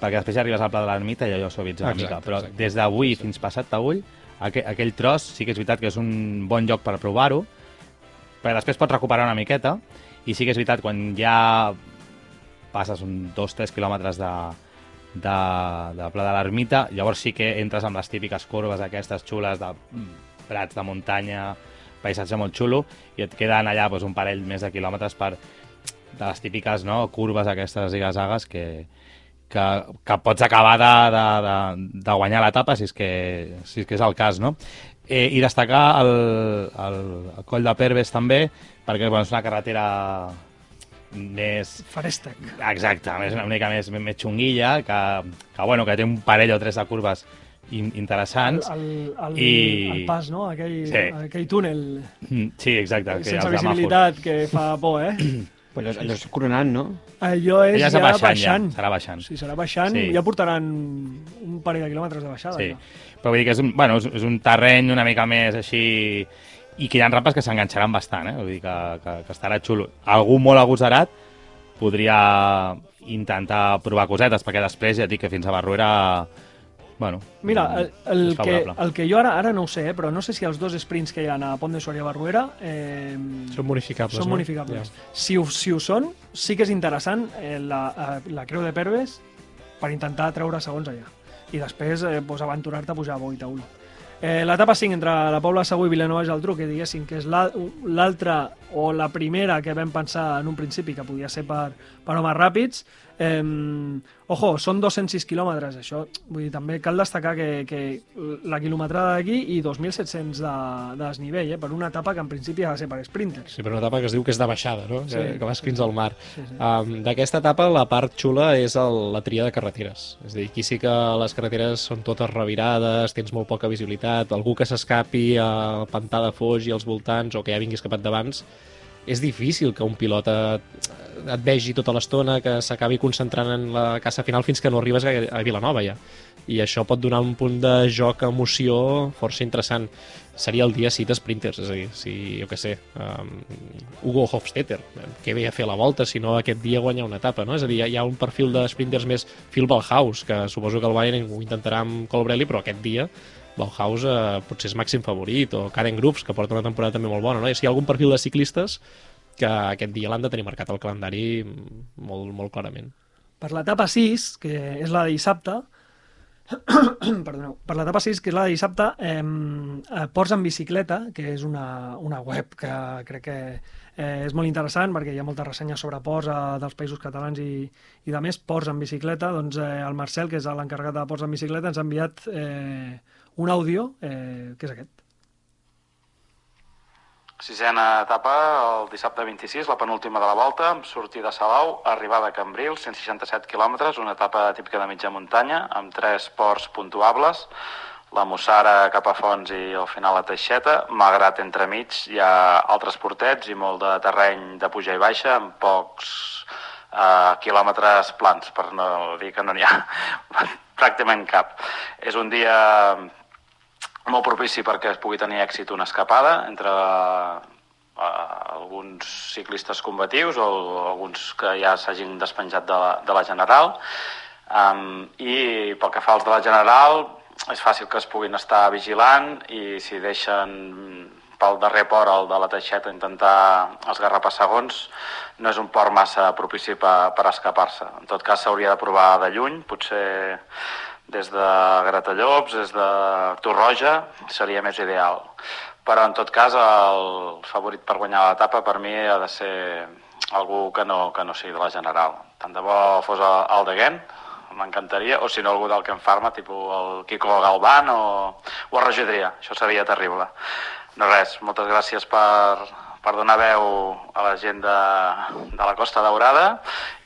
perquè 0.00 0.16
després 0.16 0.36
ja 0.36 0.44
arribes 0.44 0.62
al 0.62 0.72
Pla 0.72 0.84
de 0.84 0.90
l'Ermita 0.90 1.28
i 1.28 1.34
allò 1.36 1.50
suavitza 1.52 1.84
una 1.84 1.94
Exacte, 1.94 2.14
mica. 2.14 2.24
Però 2.24 2.40
exacte. 2.40 2.58
des 2.62 2.76
d'avui 2.78 3.14
fins 3.20 3.40
passat 3.42 3.68
Taüll, 3.68 4.02
aquell, 4.40 4.66
aquell 4.70 4.94
tros 4.96 5.26
sí 5.36 5.44
que 5.44 5.52
és 5.52 5.60
veritat 5.60 5.82
que 5.82 5.90
és 5.90 5.98
un 6.00 6.46
bon 6.48 6.68
lloc 6.68 6.84
per 6.86 6.96
provar-ho, 7.02 7.44
Però 8.40 8.56
després 8.56 8.78
pots 8.80 8.94
recuperar 8.94 9.26
una 9.28 9.36
miqueta, 9.36 9.76
i 10.24 10.34
sí 10.34 10.46
que 10.46 10.54
és 10.54 10.58
veritat, 10.58 10.82
quan 10.84 11.10
ja 11.18 11.72
passes 12.72 13.02
un 13.04 13.32
2-3 13.36 13.72
quilòmetres 13.74 14.20
de, 14.20 14.30
de, 15.14 15.36
de 15.98 16.10
Pla 16.14 16.26
de 16.26 16.34
l'Ermita, 16.36 16.86
llavors 16.96 17.20
sí 17.26 17.34
que 17.36 17.52
entres 17.60 17.84
amb 17.84 18.00
les 18.00 18.08
típiques 18.08 18.46
curves 18.48 18.80
aquestes 18.84 19.26
xules 19.28 19.60
de 19.60 19.72
mm, 19.74 20.46
prats 20.48 20.76
de 20.76 20.84
muntanya, 20.86 21.50
paisatge 22.00 22.38
molt 22.40 22.56
xulo, 22.56 22.84
i 23.18 23.26
et 23.26 23.34
queden 23.36 23.68
allà 23.68 23.90
doncs, 23.90 24.06
un 24.08 24.16
parell 24.16 24.40
més 24.46 24.64
de 24.64 24.72
quilòmetres 24.72 25.18
per 25.18 25.34
de 26.18 26.24
les 26.26 26.40
típiques 26.40 26.84
no, 26.84 27.06
curves 27.14 27.46
aquestes 27.46 27.90
zigazagues 27.92 28.46
que, 28.46 28.86
que, 29.48 29.64
que 30.04 30.18
pots 30.24 30.42
acabar 30.42 30.76
de, 30.78 30.92
de, 31.16 31.24
de, 31.48 32.02
de 32.04 32.12
guanyar 32.18 32.42
l'etapa 32.44 32.76
si, 32.76 32.84
és 32.88 32.92
que, 32.92 33.10
si 33.64 33.80
és 33.84 33.86
que 33.88 33.94
és 33.98 34.00
el 34.04 34.14
cas, 34.14 34.38
no? 34.40 34.56
Eh, 35.10 35.26
I 35.34 35.40
destacar 35.42 36.00
el, 36.04 36.10
el, 36.70 37.00
el 37.38 37.44
coll 37.44 37.64
de 37.66 37.72
Perves 37.74 38.12
també, 38.14 38.44
perquè 38.86 39.08
bueno, 39.10 39.24
és 39.26 39.32
una 39.34 39.42
carretera 39.42 39.84
més... 41.12 41.80
Farèstec. 41.90 42.36
Exacte, 42.70 43.10
més, 43.18 43.34
una 43.34 43.48
mica 43.50 43.70
més, 43.72 43.88
més 43.90 44.16
xunguilla, 44.20 44.76
que, 44.86 44.98
que, 45.56 45.62
bueno, 45.66 45.86
que 45.88 45.96
té 45.98 46.06
un 46.06 46.18
parell 46.22 46.52
o 46.54 46.58
tres 46.62 46.78
de 46.78 46.84
curves 46.86 47.24
in, 47.72 47.88
El, 47.90 47.98
interessants. 48.04 48.68
el, 48.70 48.84
el, 49.18 49.38
I- 49.38 49.90
el 49.96 50.04
pas, 50.06 50.30
no? 50.30 50.44
Aquell, 50.52 50.84
Sí. 50.90 51.02
aquell 51.26 51.48
túnel 51.50 51.82
Mm, 52.28 52.52
Sí, 52.58 52.76
exacte. 52.78 53.18
que 53.18 53.24
sense 53.24 53.50
visibilitat 53.50 54.20
que 54.22 54.44
fa 54.52 54.76
por, 54.78 55.02
eh? 55.04 55.16
Pues 55.74 55.86
allò 56.00 56.12
és 56.16 56.24
coronant, 56.26 56.72
no? 56.74 56.82
Allò 57.22 57.60
és 57.68 57.76
ja 57.80 57.86
és 57.86 57.94
baixant, 57.94 58.20
baixant. 58.24 58.64
ja. 58.72 58.76
Serà 58.76 58.88
baixant. 58.90 59.20
Sí, 59.22 59.36
serà 59.38 59.54
baixant. 59.54 59.94
Sí. 59.94 60.08
Ja 60.12 60.22
portaran 60.26 60.64
un 60.66 61.60
parell 61.62 61.84
de 61.84 61.90
quilòmetres 61.92 62.24
de 62.24 62.28
baixada. 62.28 62.56
Sí, 62.58 62.70
Ja. 62.72 62.78
però 63.22 63.30
vull 63.30 63.38
dir 63.38 63.44
que 63.46 63.52
és 63.54 63.60
un, 63.62 63.72
bueno, 63.76 63.96
és, 63.98 64.06
és 64.06 64.22
un 64.26 64.40
terreny 64.40 64.90
una 64.90 65.04
mica 65.04 65.26
més 65.26 65.54
així 65.54 66.26
i 66.78 66.88
que 66.88 66.98
hi 66.98 67.02
ha 67.02 67.08
rampes 67.08 67.34
que 67.34 67.42
s'enganxaran 67.42 67.92
bastant, 67.92 68.28
eh? 68.32 68.34
Vull 68.40 68.46
dir 68.54 68.60
que, 68.64 68.76
que, 69.04 69.16
que 69.26 69.32
estarà 69.32 69.60
xulo. 69.62 69.90
Algú 70.06 70.38
molt 70.42 70.58
agosarat 70.58 71.08
podria 71.78 72.74
intentar 73.06 73.80
provar 73.84 74.06
cosetes, 74.08 74.42
perquè 74.44 74.60
després 74.62 74.98
ja 74.98 75.04
et 75.06 75.10
dic 75.10 75.20
que 75.22 75.30
fins 75.32 75.46
a 75.46 75.52
Barruera 75.54 76.26
bueno, 77.00 77.18
Mira, 77.42 77.62
el, 77.80 77.86
el, 78.12 78.22
és 78.34 78.38
que, 78.38 78.56
el 78.84 78.92
que 78.92 79.06
jo 79.08 79.16
ara 79.18 79.32
ara 79.38 79.54
no 79.56 79.62
ho 79.64 79.68
sé, 79.72 79.86
eh, 79.88 79.94
però 79.96 80.10
no 80.12 80.20
sé 80.22 80.34
si 80.36 80.44
els 80.44 80.58
dos 80.60 80.74
sprints 80.78 81.14
que 81.16 81.22
hi 81.24 81.30
ha 81.32 81.38
a 81.40 81.56
Pont 81.56 81.72
de 81.72 81.80
Suària 81.80 82.04
Barruera 82.04 82.42
eh, 82.60 83.16
Són 83.54 83.66
bonificables, 83.66 84.18
són 84.20 84.28
no? 84.28 84.34
bonificables. 84.36 84.92
Si, 85.16 85.38
ho, 85.40 85.46
si 85.48 85.72
ho 85.72 85.80
són, 85.80 86.10
sí 86.36 86.54
que 86.60 86.66
és 86.68 86.70
interessant 86.74 87.24
eh, 87.40 87.56
la, 87.58 87.80
eh, 88.20 88.30
la 88.36 88.44
Creu 88.46 88.60
de 88.62 88.74
Perves 88.76 89.16
per 89.80 89.90
intentar 89.96 90.28
treure 90.36 90.60
segons 90.60 90.92
allà. 90.92 91.08
I 91.56 91.58
després 91.64 92.04
eh, 92.04 92.20
pues, 92.22 92.44
aventurar-te 92.44 92.92
a 92.92 92.94
pujar 92.94 93.16
a 93.16 93.22
Boitaúl. 93.24 93.62
Eh, 94.20 94.44
L'etapa 94.44 94.74
5 94.76 94.92
entre 95.00 95.16
la 95.32 95.40
Pobla 95.40 95.64
Segur 95.64 95.86
i 95.88 95.94
Vilanova 95.96 96.20
i 96.22 96.28
Geltrú, 96.28 96.52
que 96.54 96.68
diguéssim 96.68 97.06
que 97.08 97.16
és 97.22 97.24
la- 97.24 97.48
l'altra 97.88 98.50
o 98.74 98.92
la 98.92 99.08
primera 99.10 99.60
que 99.62 99.74
vam 99.74 99.92
pensar 99.94 100.40
en 100.40 100.48
un 100.48 100.56
principi 100.56 100.94
que 100.94 101.04
podia 101.04 101.28
ser 101.28 101.46
per, 101.48 101.70
per 102.04 102.16
homes 102.18 102.36
ràpids, 102.36 102.84
eh, 103.20 103.42
ojo, 104.30 104.50
són 104.62 104.80
206 104.80 105.26
quilòmetres, 105.28 105.76
això, 105.82 106.04
vull 106.30 106.46
dir, 106.46 106.52
també 106.54 106.78
cal 106.82 106.96
destacar 107.00 107.34
que, 107.36 107.48
que 107.68 107.80
la 108.48 108.60
quilometrada 108.62 109.18
d'aquí 109.18 109.36
i 109.56 109.58
2.700 109.64 110.40
de, 110.40 110.54
de 110.96 111.04
desnivell, 111.04 111.52
eh, 111.52 111.58
per 111.60 111.70
una 111.74 111.90
etapa 111.92 112.14
que 112.16 112.24
en 112.24 112.30
principi 112.30 112.64
ha 112.64 112.72
de 112.72 112.82
ser 112.82 112.88
per 112.90 113.00
sprinters. 113.04 113.52
Sí, 113.52 113.64
però 113.66 113.76
una 113.76 113.82
etapa 113.84 114.00
que 114.00 114.08
es 114.08 114.16
diu 114.16 114.24
que 114.24 114.32
és 114.32 114.40
de 114.40 114.48
baixada, 114.48 114.86
no? 114.88 115.02
Sí. 115.04 115.18
Que, 115.18 115.36
que 115.40 115.50
vas 115.50 115.60
fins 115.64 115.82
al 115.84 115.92
mar. 115.96 116.14
Sí, 116.32 116.46
sí. 116.48 116.56
Um, 116.56 116.96
D'aquesta 117.04 117.42
etapa, 117.44 117.68
la 117.72 117.84
part 117.90 118.16
xula 118.16 118.54
és 118.60 118.78
el, 118.80 119.00
la 119.14 119.24
tria 119.26 119.44
de 119.46 119.52
carreteres. 119.54 120.14
És 120.24 120.32
a 120.32 120.40
dir, 120.40 120.48
aquí 120.48 120.64
sí 120.64 120.80
que 120.80 120.96
les 121.20 121.36
carreteres 121.36 121.84
són 121.90 122.06
totes 122.06 122.32
revirades, 122.32 123.16
tens 123.16 123.34
molt 123.36 123.50
poca 123.50 123.68
visibilitat, 123.68 124.32
algú 124.32 124.56
que 124.56 124.68
s'escapi 124.68 125.26
al 125.42 125.86
pantà 125.92 126.22
de 126.24 126.32
Foix 126.36 126.70
i 126.70 126.74
als 126.74 126.88
voltants 126.88 127.36
o 127.36 127.44
que 127.44 127.52
ja 127.52 127.60
vingui 127.60 127.76
escapat 127.76 128.00
d'abans, 128.04 128.44
és 129.06 129.20
difícil 129.20 129.74
que 129.74 129.86
un 129.86 129.96
pilot 129.98 130.28
et, 130.30 130.88
et 131.26 131.44
vegi 131.44 131.74
tota 131.76 131.94
l'estona, 131.96 132.40
que 132.44 132.58
s'acabi 132.64 132.98
concentrant 133.00 133.52
en 133.54 133.70
la 133.74 133.86
caça 134.02 134.24
final 134.26 134.44
fins 134.46 134.60
que 134.60 134.70
no 134.70 134.80
arribes 134.80 135.06
a, 135.06 135.14
a 135.30 135.44
Vilanova 135.46 135.84
ja. 135.84 135.96
I 136.50 136.58
això 136.64 136.82
pot 136.88 136.98
donar 136.98 137.20
un 137.22 137.34
punt 137.38 137.60
de 137.62 137.74
joc, 137.92 138.24
emoció 138.26 138.74
força 139.18 139.44
interessant. 139.44 139.86
Seria 140.40 140.64
el 140.64 140.72
dia 140.72 140.88
sí 140.90 141.04
d'esprinters, 141.04 141.58
és 141.60 141.68
a 141.68 141.76
dir, 141.76 141.88
si, 141.94 142.12
jo 142.40 142.46
què 142.48 142.56
sé, 142.58 142.72
um, 142.96 143.34
Hugo 144.08 144.24
Hofstetter, 144.24 144.78
que 145.22 145.34
ve 145.36 145.44
a 145.46 145.52
fer 145.52 145.66
la 145.68 145.76
volta, 145.76 146.06
si 146.08 146.18
no 146.18 146.38
aquest 146.38 146.62
dia 146.64 146.80
guanyar 146.80 147.04
una 147.04 147.20
etapa, 147.20 147.44
no? 147.44 147.58
És 147.58 147.66
a 147.66 147.68
dir, 147.70 147.82
hi 147.84 147.98
ha, 148.00 148.06
un 148.08 148.16
perfil 148.18 148.54
de 148.56 148.64
sprinters 148.72 149.04
més 149.06 149.26
Phil 149.52 149.68
Ballhaus, 149.70 150.24
que 150.24 150.46
suposo 150.48 150.80
que 150.80 150.88
el 150.88 150.96
Bayern 150.96 151.28
ho 151.28 151.42
intentarà 151.44 151.84
amb 151.84 152.08
Colbrelli, 152.10 152.48
però 152.48 152.64
aquest 152.64 152.80
dia 152.82 153.06
Bauhaus 153.60 154.06
eh, 154.08 154.40
potser 154.48 154.70
és 154.70 154.76
màxim 154.78 155.04
favorit, 155.06 155.54
o 155.54 155.68
Karen 155.74 155.98
Groups, 156.00 156.24
que 156.26 156.36
porta 156.36 156.56
una 156.56 156.64
temporada 156.66 156.96
també 156.96 157.10
molt 157.12 157.24
bona, 157.24 157.42
no? 157.42 157.50
I 157.50 157.56
si 157.56 157.66
hi 157.66 157.68
ha 157.68 157.74
algun 157.74 157.88
perfil 157.88 158.14
de 158.14 158.20
ciclistes 158.22 158.80
que 159.40 159.48
aquest 159.48 159.92
dia 159.96 160.10
l'han 160.12 160.24
de 160.24 160.30
tenir 160.32 160.44
marcat 160.44 160.70
al 160.70 160.80
calendari 160.82 161.42
molt, 161.44 162.32
molt 162.36 162.52
clarament. 162.52 162.90
Per 163.40 163.52
l'etapa 163.56 163.86
6, 163.88 164.32
que 164.42 164.56
és 164.84 164.90
la 164.92 165.06
de 165.06 165.14
dissabte, 165.14 165.60
perdoneu, 167.26 167.54
per 167.66 167.76
l'etapa 167.78 168.02
6, 168.02 168.20
que 168.20 168.32
és 168.32 168.36
la 168.36 168.46
de 168.46 168.54
dissabte, 168.56 168.90
eh, 169.00 170.06
Ports 170.12 170.34
en 170.36 170.42
bicicleta, 170.44 171.00
que 171.16 171.30
és 171.32 171.44
una, 171.46 171.96
una 171.96 172.20
web 172.26 172.56
que 172.58 172.72
crec 173.08 173.24
que 173.28 173.38
eh, 174.00 174.26
és 174.26 174.34
molt 174.36 174.48
interessant 174.50 174.92
perquè 174.96 175.14
hi 175.14 175.22
ha 175.22 175.26
moltes 175.26 175.46
ressenyes 175.46 175.80
sobre 175.80 176.02
ports 176.04 176.28
eh, 176.30 176.40
dels 176.62 176.76
països 176.76 177.00
catalans 177.02 177.40
i, 177.42 177.64
i 178.04 178.14
de 178.14 178.22
més, 178.24 178.38
Ports 178.38 178.70
en 178.72 178.82
bicicleta, 178.82 179.32
doncs 179.36 179.60
eh, 179.60 179.70
el 179.86 179.96
Marcel, 179.98 180.30
que 180.30 180.40
és 180.40 180.50
l'encarregat 180.60 180.98
de 180.98 181.06
Ports 181.10 181.26
en 181.26 181.38
bicicleta, 181.38 181.72
ens 181.72 181.80
ha 181.80 181.86
enviat 181.86 182.26
eh, 182.32 183.00
un 183.40 183.50
àudio, 183.50 183.92
eh, 184.04 184.54
que 184.58 184.68
és 184.68 184.72
aquest. 184.72 185.00
Sisena 187.40 188.02
etapa, 188.04 188.32
el 188.60 188.90
dissabte 188.92 189.24
26, 189.24 189.68
la 189.72 189.78
penúltima 189.80 190.20
de 190.20 190.26
la 190.28 190.36
volta, 190.36 190.66
amb 190.74 190.84
sortida 190.84 191.30
a 191.30 191.32
Salau, 191.32 191.78
arribada 191.88 192.28
a 192.28 192.34
Cambrils, 192.36 192.82
167 192.84 193.48
quilòmetres, 193.48 193.96
una 193.96 194.12
etapa 194.12 194.50
típica 194.52 194.78
de 194.82 194.88
mitja 194.90 195.08
muntanya, 195.08 195.62
amb 195.72 195.94
tres 195.96 196.28
ports 196.36 196.68
puntuables, 196.76 197.46
la 198.12 198.26
Mossara 198.28 198.90
cap 198.92 199.06
a 199.08 199.14
Fons 199.14 199.52
i 199.56 199.72
al 199.72 199.88
final 199.88 200.18
la 200.18 200.24
Teixeta, 200.28 200.74
malgrat 200.90 201.40
entremig 201.40 201.96
hi 202.10 202.20
ha 202.20 202.60
altres 202.74 202.98
portets 203.00 203.48
i 203.48 203.56
molt 203.56 203.80
de 203.80 203.94
terreny 204.04 204.58
de 204.60 204.68
puja 204.68 204.98
i 204.98 205.00
baixa, 205.00 205.38
amb 205.38 205.54
pocs 205.62 206.10
eh, 206.92 207.32
quilòmetres 207.46 208.12
plans, 208.20 208.50
per 208.52 208.66
no 208.76 209.16
dir 209.22 209.32
que 209.32 209.46
no 209.46 209.56
n'hi 209.56 209.64
ha 209.64 209.78
pràcticament 210.80 211.24
cap. 211.30 211.56
És 212.04 212.20
un 212.20 212.28
dia 212.28 212.58
molt 214.08 214.24
propici 214.24 214.64
perquè 214.66 214.94
es 214.94 215.00
pugui 215.02 215.18
tenir 215.20 215.42
èxit 215.44 215.70
una 215.74 215.84
escapada 215.84 216.46
entre 216.48 216.70
eh, 216.70 218.08
alguns 218.56 219.06
ciclistes 219.34 219.82
combatius 219.82 220.38
o 220.40 220.48
alguns 220.88 221.32
que 221.34 221.58
ja 221.60 221.76
s'hagin 221.76 222.18
despenjat 222.18 222.66
de 222.66 222.80
la, 222.84 222.92
de 223.06 223.16
la 223.16 223.24
General. 223.24 223.74
Um, 224.50 225.06
I 225.22 225.74
pel 225.78 225.92
que 225.94 226.02
fa 226.02 226.16
als 226.16 226.24
de 226.26 226.32
la 226.32 226.42
General, 226.42 227.04
és 227.48 227.62
fàcil 227.62 227.88
que 227.88 228.00
es 228.00 228.08
puguin 228.10 228.34
estar 228.34 228.66
vigilant 228.74 229.38
i 229.48 229.78
si 229.80 230.00
deixen 230.02 230.50
pel 231.40 231.56
darrer 231.62 231.86
port, 231.88 232.10
el 232.12 232.28
de 232.28 232.38
la 232.42 232.48
Teixeta, 232.52 232.92
intentar 232.92 233.78
esgarrapar 233.88 234.32
segons, 234.34 234.82
no 235.40 235.48
és 235.48 235.60
un 235.62 235.70
port 235.72 235.94
massa 235.96 236.26
propici 236.36 236.74
per, 236.76 237.14
per 237.16 237.24
escapar-se. 237.30 237.86
En 238.02 238.10
tot 238.10 238.24
cas, 238.26 238.42
s'hauria 238.44 238.74
de 238.74 238.80
provar 238.82 239.14
de 239.22 239.30
lluny, 239.32 239.62
potser 239.64 240.36
des 241.10 241.30
de 241.30 241.48
Gratallops, 241.86 242.54
des 242.54 242.72
de 242.72 242.88
Torroja, 243.42 243.94
seria 244.28 244.62
més 244.62 244.78
ideal. 244.78 245.22
Però, 245.86 246.04
en 246.06 246.14
tot 246.14 246.30
cas, 246.30 246.54
el 246.54 247.40
favorit 247.50 247.82
per 247.86 247.98
guanyar 247.98 248.28
l'etapa 248.28 248.62
per 248.62 248.78
mi 248.78 248.94
ha 248.94 249.18
de 249.18 249.28
ser 249.28 249.52
algú 250.36 250.70
que 250.72 250.84
no, 250.84 251.12
que 251.12 251.24
no 251.24 251.34
sigui 251.34 251.52
de 251.52 251.58
la 251.58 251.70
General. 251.70 252.16
Tant 252.38 252.52
de 252.54 252.62
bo 252.62 253.00
fos 253.02 253.20
el, 253.20 253.64
de 253.66 253.76
Gent, 253.78 253.98
m'encantaria, 254.58 255.20
o 255.20 255.28
si 255.28 255.42
no 255.42 255.54
algú 255.54 255.68
del 255.70 255.82
Ken 255.86 256.00
Farma, 256.00 256.32
tipus 256.34 256.74
el 256.76 257.04
Kiko 257.06 257.40
Galván 257.40 257.88
o, 257.90 258.02
o 258.70 258.78
el 258.78 258.86
Regidria, 258.86 259.34
això 259.40 259.56
seria 259.58 259.84
terrible. 259.88 260.28
No 261.00 261.08
res, 261.10 261.36
moltes 261.46 261.68
gràcies 261.70 262.06
per, 262.10 262.66
per 263.02 263.14
donar 263.16 263.38
veu 263.40 263.66
a 264.14 264.26
la 264.26 264.36
gent 264.36 264.60
de, 264.62 264.78
de 265.54 265.62
la 265.62 265.74
Costa 265.78 266.02
Daurada 266.04 266.60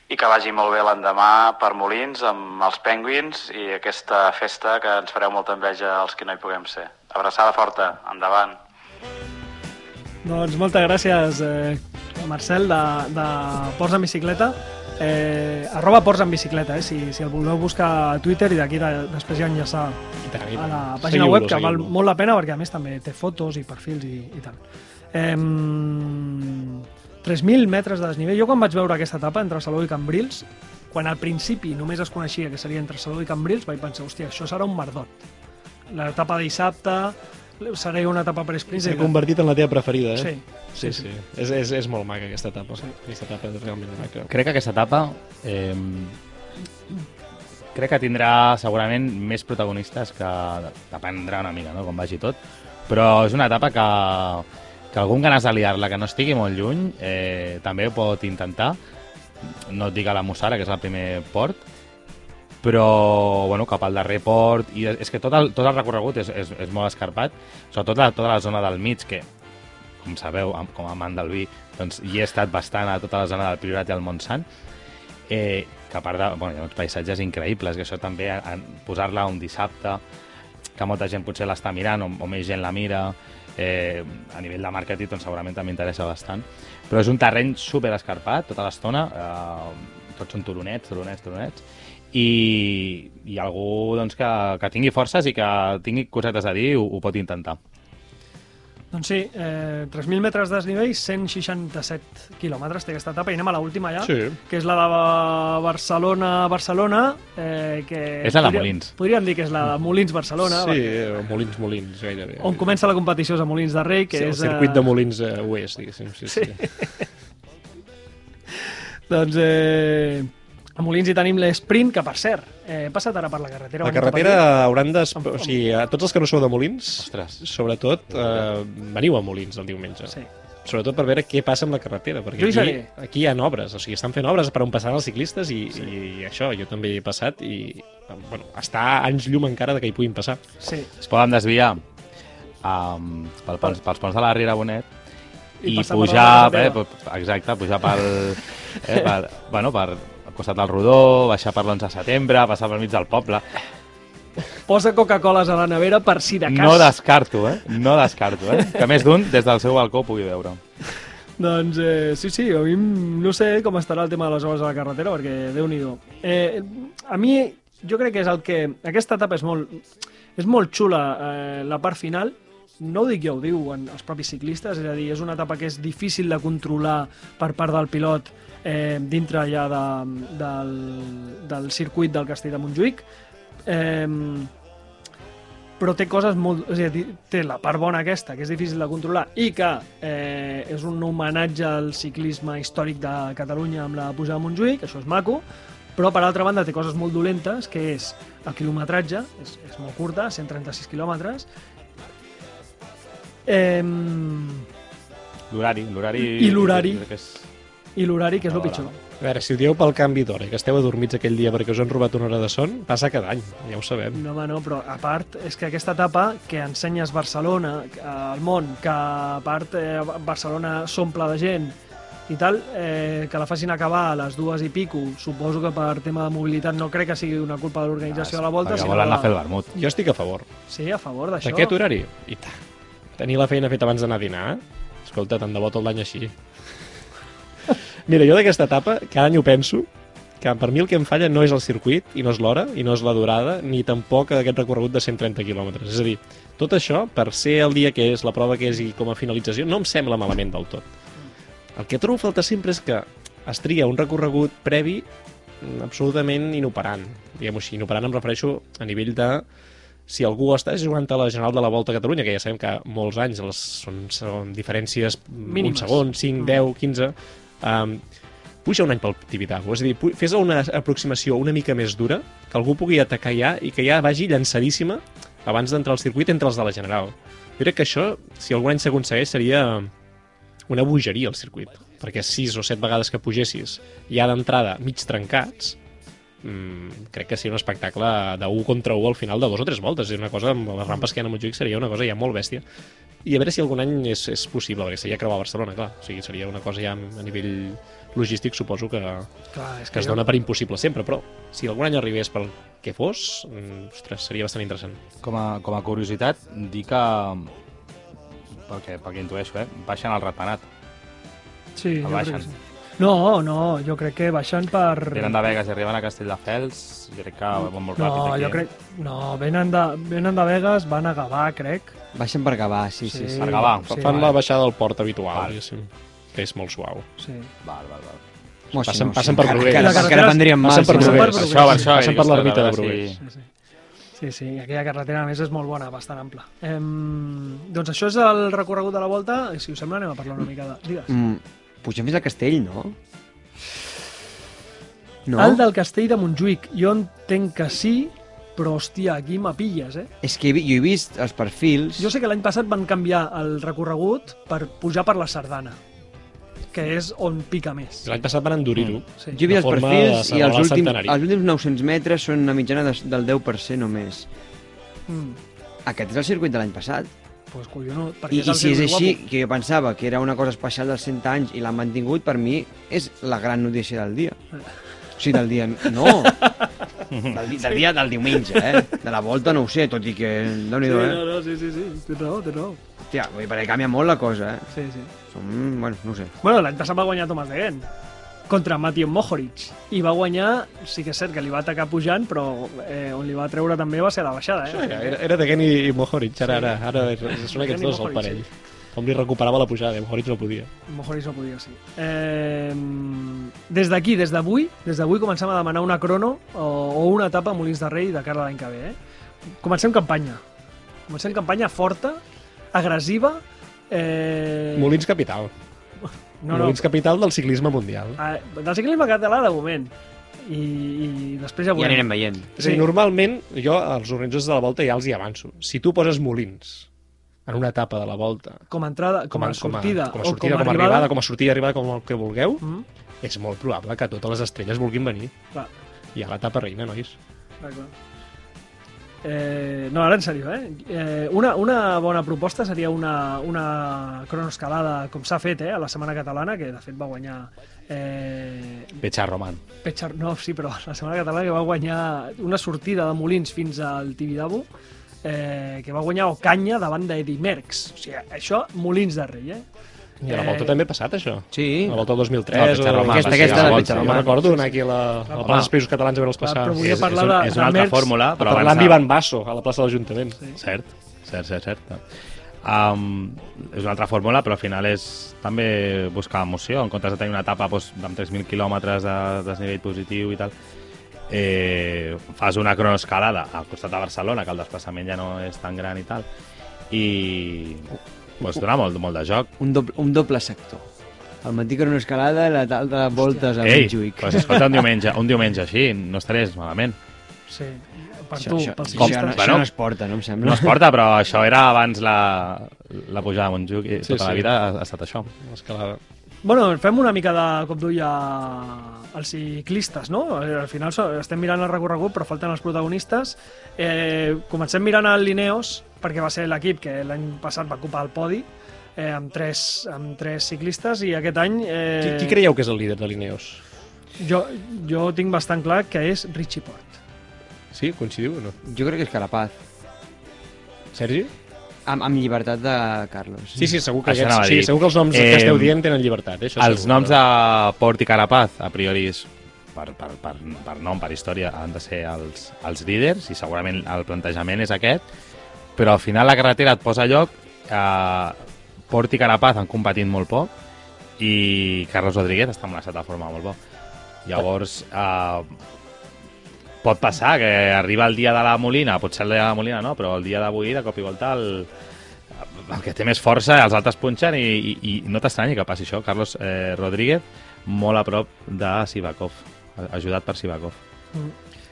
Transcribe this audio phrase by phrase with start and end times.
[0.09, 4.99] i que vagi molt bé l'endemà per Molins amb els Penguins i aquesta festa que
[5.01, 6.85] ens fareu molta enveja als que no hi puguem ser.
[7.15, 8.53] Abraçada forta, endavant.
[10.25, 11.77] Doncs moltes gràcies, eh,
[12.29, 12.81] Marcel, de,
[13.17, 13.27] de
[13.79, 14.53] Ports en Bicicleta.
[15.01, 18.79] Eh, arroba Ports en Bicicleta, eh, si, si el voleu buscar a Twitter i d'aquí
[18.81, 22.59] de, després ja enllaçar a la pàgina web, que val molt la pena perquè a
[22.59, 24.55] més també té fotos i perfils i, i tal.
[25.15, 25.35] Eh,
[27.25, 28.37] 3.000 metres de desnivell.
[28.39, 30.43] Jo quan vaig veure aquesta etapa entre Salou i Cambrils,
[30.93, 34.29] quan al principi només es coneixia que seria entre Salou i Cambrils, vaig pensar, hòstia,
[34.29, 35.25] això serà un merdot.
[35.95, 36.93] L'etapa de dissabte
[37.79, 38.85] seria una etapa per sprints.
[38.87, 40.21] S'ha convertit en la teva preferida, eh?
[40.21, 41.11] Sí, Sí, sí.
[41.39, 42.75] És, és, és molt maca aquesta etapa.
[42.75, 42.89] Sí.
[43.05, 44.25] Aquesta etapa és realment maca.
[44.31, 45.05] Crec que aquesta etapa
[45.47, 45.71] eh,
[47.75, 50.31] crec que tindrà segurament més protagonistes que
[50.91, 52.39] dependrà una mica, no?, com vagi tot,
[52.89, 53.87] però és una etapa que,
[54.95, 58.69] que algun ganes de liar-la que no estigui molt lluny eh, també ho pot intentar,
[59.75, 61.65] no et dic a la Mussara, que és el primer port,
[62.63, 62.85] però
[63.49, 66.53] bueno, cap al darrer port i és que tot el, tot el recorregut és, és,
[66.63, 67.35] és molt escarpat,
[67.73, 69.19] sobretot la, tota la zona del mig que
[70.05, 71.43] com sabeu, com a amant del vi,
[71.75, 74.47] doncs hi he estat bastant a tota la zona del Priorat i el Montsant,
[75.27, 76.33] eh, que a part de...
[76.39, 78.29] Bueno, hi ha uns paisatges increïbles, que això també,
[78.87, 79.97] posar-la un dissabte,
[80.75, 83.09] que molta gent potser l'està mirant, o, o més gent la mira,
[83.57, 84.03] eh,
[84.35, 86.43] a nivell de màrqueting doncs segurament també interessa bastant.
[86.89, 91.63] Però és un terreny super escarpat tota l'estona, eh, tots són turonets, turonets, turonets,
[92.15, 92.27] i,
[93.27, 95.47] i algú doncs, que, que tingui forces i que
[95.83, 97.57] tingui cosetes a dir ho, ho pot intentar.
[98.91, 103.51] Doncs sí, eh, 3.000 metres de desnivell, 167 quilòmetres té aquesta etapa i anem a
[103.57, 104.29] l'última ja, Sí.
[104.47, 104.87] que és la de
[105.65, 107.01] Barcelona-Barcelona,
[107.35, 108.21] eh, que...
[108.29, 108.93] És la de podria- Molins.
[108.95, 112.37] Podríem dir que és la de Molins-Barcelona, sí, perquè eh, Molins, Molins, gairebé.
[112.47, 114.39] on comença la competició és a Molins de Rei, que sí, és...
[114.41, 116.13] el circuit eh, de Molins eh, Oest, diguéssim.
[116.15, 116.45] Sí, sí.
[116.45, 116.51] sí.
[119.09, 120.23] Doncs eh,
[120.75, 123.85] a Molins hi tenim l'Sprint, que per cert, eh, he passat ara per la carretera.
[123.87, 124.33] La carretera
[124.65, 125.05] hauran de...
[125.07, 127.37] O sigui, a tots els que no sou de Molins, Ostres.
[127.47, 128.63] sobretot, eh,
[128.97, 130.09] veniu a Molins el diumenge.
[130.11, 130.25] Sí.
[130.65, 132.73] Sobretot per veure què passa amb la carretera, perquè Jo aquí,
[133.05, 135.59] aquí hi ha obres, o sigui, estan fent obres per on passaran els ciclistes i,
[135.71, 135.85] sí.
[135.85, 137.55] i això, jo també hi he passat i
[138.09, 140.35] bueno, està anys llum encara de que hi puguin passar.
[140.59, 140.81] Sí.
[140.99, 144.91] Es poden desviar um, pel, pels, pels ponts de la Riera Bonet
[145.61, 146.67] I i, pujar, eh,
[147.15, 148.03] exacte, pujar pel,
[148.89, 149.21] eh, per,
[149.53, 150.99] bueno, per costat del Rodó,
[151.31, 153.41] baixar per l'11 de setembre, passar pel mig del poble.
[154.67, 156.59] Posa Coca-Coles a la nevera per si de cas.
[156.59, 157.59] No descarto, eh?
[157.69, 158.65] No descarto, eh?
[158.73, 160.55] Que més d'un, des del seu balcó, pugui veure.
[161.37, 164.63] Doncs eh, sí, sí, a mi no sé com estarà el tema de les obres
[164.63, 165.97] a la carretera, perquè déu-n'hi-do.
[166.23, 166.63] Eh,
[167.11, 167.37] a mi,
[167.83, 168.59] jo crec que és el que...
[168.87, 169.71] Aquesta etapa és molt,
[170.35, 172.31] és molt xula, eh, la part final,
[172.79, 175.57] no ho dic jo, ho diuen els propis ciclistes, és a dir, és una etapa
[175.59, 177.05] que és difícil de controlar
[177.39, 178.31] per part del pilot
[178.63, 179.85] eh, dintre ja de,
[180.39, 180.75] del,
[181.47, 183.03] del circuit del Castell de Montjuïc.
[183.65, 184.07] Eh,
[185.79, 186.69] però té coses molt...
[186.71, 189.71] És a dir, té la part bona aquesta, que és difícil de controlar, i que
[190.01, 195.01] eh, és un homenatge al ciclisme històric de Catalunya amb la pujada a Montjuïc, això
[195.03, 195.41] és maco,
[195.95, 198.13] però per altra banda té coses molt dolentes, que és
[198.47, 201.47] el quilometratge, és, és molt curta, 136 quilòmetres,
[203.47, 203.83] eh,
[205.53, 206.23] L'horari, l'horari...
[206.45, 206.95] I l'horari.
[207.13, 207.25] És...
[207.95, 208.87] i l'horari, que és el pitjor.
[209.15, 211.71] A veure, si ho dieu pel canvi d'hora i que esteu adormits aquell dia perquè
[211.71, 214.17] us han robat una hora de son, passa cada any, ja ho sabem.
[214.23, 218.43] No, home, no, però a part, és que aquesta etapa que ensenyes Barcelona eh, al
[218.43, 221.69] món, que a part eh, Barcelona s'omple de gent
[222.27, 226.01] i tal, eh, que la facin acabar a les dues i pico, suposo que per
[226.03, 228.83] tema de mobilitat no crec que sigui una culpa de l'organització de la volta, Perquè
[228.83, 229.71] sinó volen anar a fer el vermut.
[229.79, 231.53] Jo estic a favor Sí, a favor d'això.
[231.53, 232.03] d'aquest horari.
[232.27, 232.63] I tant.
[233.19, 234.45] Tenir la feina feta abans d'anar a dinar,
[235.05, 236.27] escolta, tant de bo tot l'any així.
[238.11, 239.85] Mira, jo d'aquesta etapa, cada any ho penso,
[240.45, 242.67] que per mi el que em falla no és el circuit, i no és l'hora,
[242.77, 245.89] i no és la durada, ni tampoc aquest recorregut de 130 quilòmetres.
[245.89, 246.19] És a dir,
[246.59, 249.17] tot això, per ser el dia que és, la prova que és i com a
[249.17, 250.85] finalització, no em sembla malament del tot.
[251.79, 253.01] El que trobo falta sempre és que
[253.49, 257.03] es tria un recorregut previ mm, absolutament inoperant.
[257.39, 259.29] Diguem-ho així, inoperant em refereixo a nivell de
[260.05, 262.59] si algú està jugant a la General de la Volta a Catalunya, que ja sabem
[262.61, 265.81] que molts anys les, són, són diferències Mínimes.
[265.81, 267.11] un segon, 5, 10, 15...
[267.65, 267.99] Um,
[268.65, 272.17] puja un any pel Tibidabo, és a dir, fes una aproximació una mica més dura,
[272.49, 274.97] que algú pugui atacar ja i que ja vagi llançadíssima
[275.45, 277.11] abans d'entrar al circuit entre els de la General.
[277.59, 278.07] Jo crec que això,
[278.41, 279.61] si algun any s'aconsegueix, seria
[280.73, 281.69] una bogeria al circuit,
[282.01, 283.77] perquè sis o set vegades que pugessis
[284.09, 285.75] ja d'entrada mig trencats,
[286.45, 288.05] mm, crec que seria un espectacle
[288.39, 290.11] de 1 contra 1 al final de dos o tres voltes.
[290.11, 292.15] És una cosa, amb les rampes que hi ha a Montjuïc seria una cosa ja
[292.15, 292.61] molt bèstia.
[293.25, 295.87] I a veure si algun any és, és possible, perquè seria creuar Barcelona, clar.
[295.99, 297.73] O sigui, seria una cosa ja a nivell
[298.15, 301.17] logístic, suposo que, Clar, és que es jo- dona per impossible sempre, però
[301.51, 302.45] si algun any arribés pel
[302.85, 304.93] que fos, mm, ostres, seria bastant interessant.
[305.25, 306.37] Com a, com a curiositat,
[306.71, 307.01] dir que,
[308.69, 310.59] pel que, pel que intueixo, eh, baixen el ratpenat.
[311.75, 312.37] Sí, el jo crec baixen.
[312.37, 312.74] que sí.
[312.97, 315.09] No, no, jo crec que baixen per...
[315.11, 316.77] Venen de Vegas i arriben a Castelldefels,
[317.11, 318.43] jo crec que van molt No, ràpid aquí.
[318.45, 318.69] jo crec...
[319.03, 319.81] No, venen de,
[320.13, 321.91] venen de Vegas, van a Gavà, crec.
[322.15, 323.25] Baixen per Gavà, sí, sí.
[323.27, 323.39] sí.
[323.41, 323.73] Per Gavà.
[323.83, 324.01] Fa- Sí.
[324.05, 325.49] Fan la baixada del port habitual, Val.
[325.51, 325.81] diguéssim,
[326.35, 327.03] que és molt suau.
[327.19, 327.33] Sí.
[327.65, 328.21] Val, val, val.
[328.75, 329.79] Home, Passen- passen per Bruguera.
[329.81, 330.71] encara- Encara prendríem mal.
[330.71, 331.11] passen per si no.
[331.11, 331.31] Bruguera.
[331.31, 331.95] per Això, per això.
[331.99, 333.09] Passen per l'ermita de veure Bruguera.
[333.11, 333.39] sí, sí.
[334.15, 336.45] Sí, sí, aquella carretera a més és molt bona, bastant ampla.
[336.63, 340.37] Ehm, doncs això és el recorregut de la volta, si us sembla anem a parlar
[340.39, 340.75] una mica de...
[340.87, 341.09] Digues.
[341.09, 341.35] Mm,
[341.85, 342.85] pugem fins al castell, no?
[345.25, 345.41] No?
[345.41, 347.95] El del castell de Montjuïc, jo entenc que sí,
[348.55, 350.05] però hòstia, aquí m'apilles, eh?
[350.25, 351.97] És que jo he vist els perfils...
[352.01, 355.73] Jo sé que l'any passat van canviar el recorregut per pujar per la Sardana,
[356.75, 358.03] que és on pica més.
[358.11, 359.01] L'any passat van endurir-ho.
[359.17, 359.33] Sí.
[359.33, 362.55] Jo he vist els perfils i els el últims, els últims 900 metres són una
[362.57, 364.23] mitjana de, del 10% només.
[365.09, 365.51] Mm,
[365.89, 367.09] Aquest és el circuit de l'any passat.
[367.55, 369.29] Pues collonut, perquè I, és I el si és així, guapo.
[369.31, 372.35] que jo pensava que era una cosa especial dels 100 anys i l'han mantingut, per
[372.37, 372.59] mi
[372.91, 374.35] és la gran notícia del dia.
[374.51, 375.67] O sigui, del dia...
[375.95, 376.21] No!
[377.09, 378.81] Del, di- del dia del diumenge, eh?
[379.03, 380.31] De la volta no ho sé, tot i que...
[380.71, 381.11] déu nhi Sí, eh?
[381.13, 382.73] no, no, sí, sí, sí, té raó, té raó.
[383.05, 384.71] Hòstia, vull dir, perquè canvia molt la cosa, eh?
[384.73, 385.03] Sí, sí.
[385.31, 385.45] Som,
[385.79, 386.25] bueno, no sé.
[386.41, 387.79] Bueno, l'any passat va guanyar Tomàs de Gent
[388.47, 389.65] contra Matthew Mohoric
[389.95, 390.49] i va guanyar,
[390.85, 392.45] sí que és cert que li va atacar pujant però
[392.85, 394.85] eh, on li va treure també va ser a la baixada eh?
[394.85, 397.09] Era, era, era de Gen i, Mohoric, ara, ara, ara
[397.49, 398.45] són aquests dos el parell.
[398.95, 400.63] Com li recuperava la pujada, i Mohoric no podia.
[400.95, 401.73] Mohoric no podia, sí.
[401.99, 402.71] Eh,
[403.75, 407.51] des d'aquí, des d'avui, des d'avui comencem a demanar una crono o, o una etapa
[407.51, 408.93] a Molins de Rei de cara a l'any que ve.
[408.93, 408.95] Eh?
[409.59, 410.37] Comencem campanya.
[411.09, 412.15] Comencem campanya forta,
[412.71, 413.35] agressiva.
[413.91, 414.77] Eh...
[414.79, 415.51] Molins capital.
[416.41, 418.15] No, no, Molins capital del ciclisme mundial.
[418.19, 419.87] eh, del ciclisme català de moment.
[420.45, 421.91] I, i després ja Ja veurem.
[421.91, 422.35] anirem veient.
[422.57, 425.49] És a dir, normalment, jo als organitzadors de la volta ja els hi avanço.
[425.59, 426.89] Si tu poses Molins
[427.47, 430.55] en una etapa de la volta, com a entrada, com, a sortida, com a, sortida,
[430.55, 432.83] o com a, arribada, com a sortida i arribada, com el que vulgueu, Mm,
[433.23, 435.29] és molt probable que totes les estrelles vulguin venir.
[435.53, 435.67] clar,
[436.15, 437.15] I a l'etapa reina, nois.
[437.59, 437.87] clar, clar.
[439.27, 440.67] Eh, no, ara en sèrio, eh?
[440.85, 445.89] eh una, una bona proposta seria una, una cronoescalada, com s'ha fet eh, a la
[445.89, 447.39] Setmana Catalana, que de fet va guanyar
[447.89, 449.57] eh, Pecha Roman.
[449.81, 451.99] Petxar, no, sí, però la Setmana Catalana que va guanyar
[452.45, 454.61] una sortida de Molins fins al Tibidabo,
[455.23, 457.83] eh, que va guanyar Ocanya davant d'Edi Merckx.
[457.95, 459.63] O sigui, això, Molins de Rei, eh?
[460.21, 461.41] I a la Eh, volta també ha passat, això.
[461.51, 461.85] Sí.
[461.85, 462.57] A la volta del 2003.
[462.57, 463.93] No, Aquesta- ser aquesta a la de volta.
[463.95, 466.29] Petxa Jo recordo anar aquí a la, a la plaça dels Països Catalans a veure
[466.31, 466.63] els passar.
[466.67, 468.79] però volia És, és, parlar un, de- és una altra fórmula, però Parlant abans...
[468.79, 470.31] d'Ivan Basso, a la plaça de l'Ajuntament.
[470.39, 470.53] Sí.
[470.55, 470.85] Cert,
[471.25, 471.79] cert, cert, cert.
[472.65, 473.29] Um,
[473.75, 476.81] és una altra fórmula, però al final és també buscar emoció.
[476.81, 480.49] En comptes de tenir una etapa doncs, amb 3.000 quilòmetres de desnivell positiu i tal,
[481.29, 485.75] eh, fas una cronoescalada al costat de Barcelona, que el desplaçament ja no és tan
[485.75, 486.23] gran i tal,
[486.91, 487.75] i
[488.39, 489.47] doncs, dona molt, molt de joc.
[489.59, 490.79] Un doble, un doble sector.
[491.45, 494.19] El matí que era una escalada i la tal de voltes a Ei, Montjuïc.
[494.21, 496.93] doncs escolta, un diumenge, un diumenge així, no estaries malament.
[497.47, 497.65] Sí,
[498.27, 499.21] per Això, tu, això, pels això, ciclistes.
[499.21, 499.43] no, Bueno.
[499.43, 500.49] això no es porta, no em sembla.
[500.49, 502.67] No es porta, però això era abans la,
[503.13, 504.35] la pujada a Montjuïc i Sí, tota la sí.
[504.41, 505.23] vida ha, ha estat això.
[505.51, 505.97] L'escalada.
[506.45, 510.37] Bueno, fem una mica de cop d'ull a- als ciclistes, no?
[510.37, 513.37] Al final estem mirant el recorregut, però falten els protagonistes.
[513.77, 518.13] Eh, comencem mirant el Lineos, perquè va ser l'equip que l'any passat va ocupar el
[518.15, 518.43] podi,
[518.95, 521.63] eh, amb, tres, amb tres ciclistes, i aquest any...
[521.65, 523.49] Eh, Qui, qui creieu que és el líder de l'Ineos?
[524.29, 524.45] Jo,
[524.87, 527.01] jo tinc bastant clar que és Richie Port.
[527.75, 527.89] Sí?
[527.97, 528.53] Coincidiu o no?
[528.77, 529.51] Jo crec que és Carapaz.
[530.95, 531.25] Sergi?
[531.85, 532.75] Amb, amb llibertat de
[533.11, 533.51] Carlos.
[533.51, 535.57] Sí, sí, segur que, Això aquests, a sí, segur que els noms Eh, que esteu
[535.61, 536.39] dient tenen llibertat.
[536.41, 536.47] Eh?
[536.49, 537.19] Això Els segur, noms però-
[537.73, 539.25] de Port i Carapaz, a priori, és,
[539.75, 540.33] per, per, per,
[540.65, 544.71] per nom, per història, han de ser els, els líders i segurament el plantejament és
[544.71, 545.03] aquest,
[545.75, 547.31] però al final la carretera et posa a lloc
[547.69, 548.29] eh,
[548.89, 553.29] Port i Carapaz han competit molt poc i Carlos Rodríguez està en una certa forma
[553.31, 553.55] molt bo.
[554.27, 555.73] Llavors, eh,
[556.85, 559.81] pot passar que arriba el dia de la Molina, potser el dia de la Molina
[559.81, 561.65] no, però el dia d'avui, de cop i volta, el,
[562.67, 565.87] el que té més força, els altres punxen i, i, i no t'estranyi que passi
[565.87, 566.03] això.
[566.05, 567.23] Carlos eh, Rodríguez,
[567.65, 569.33] molt a prop de Sivakov,
[569.91, 570.77] ajudat per Sivakov.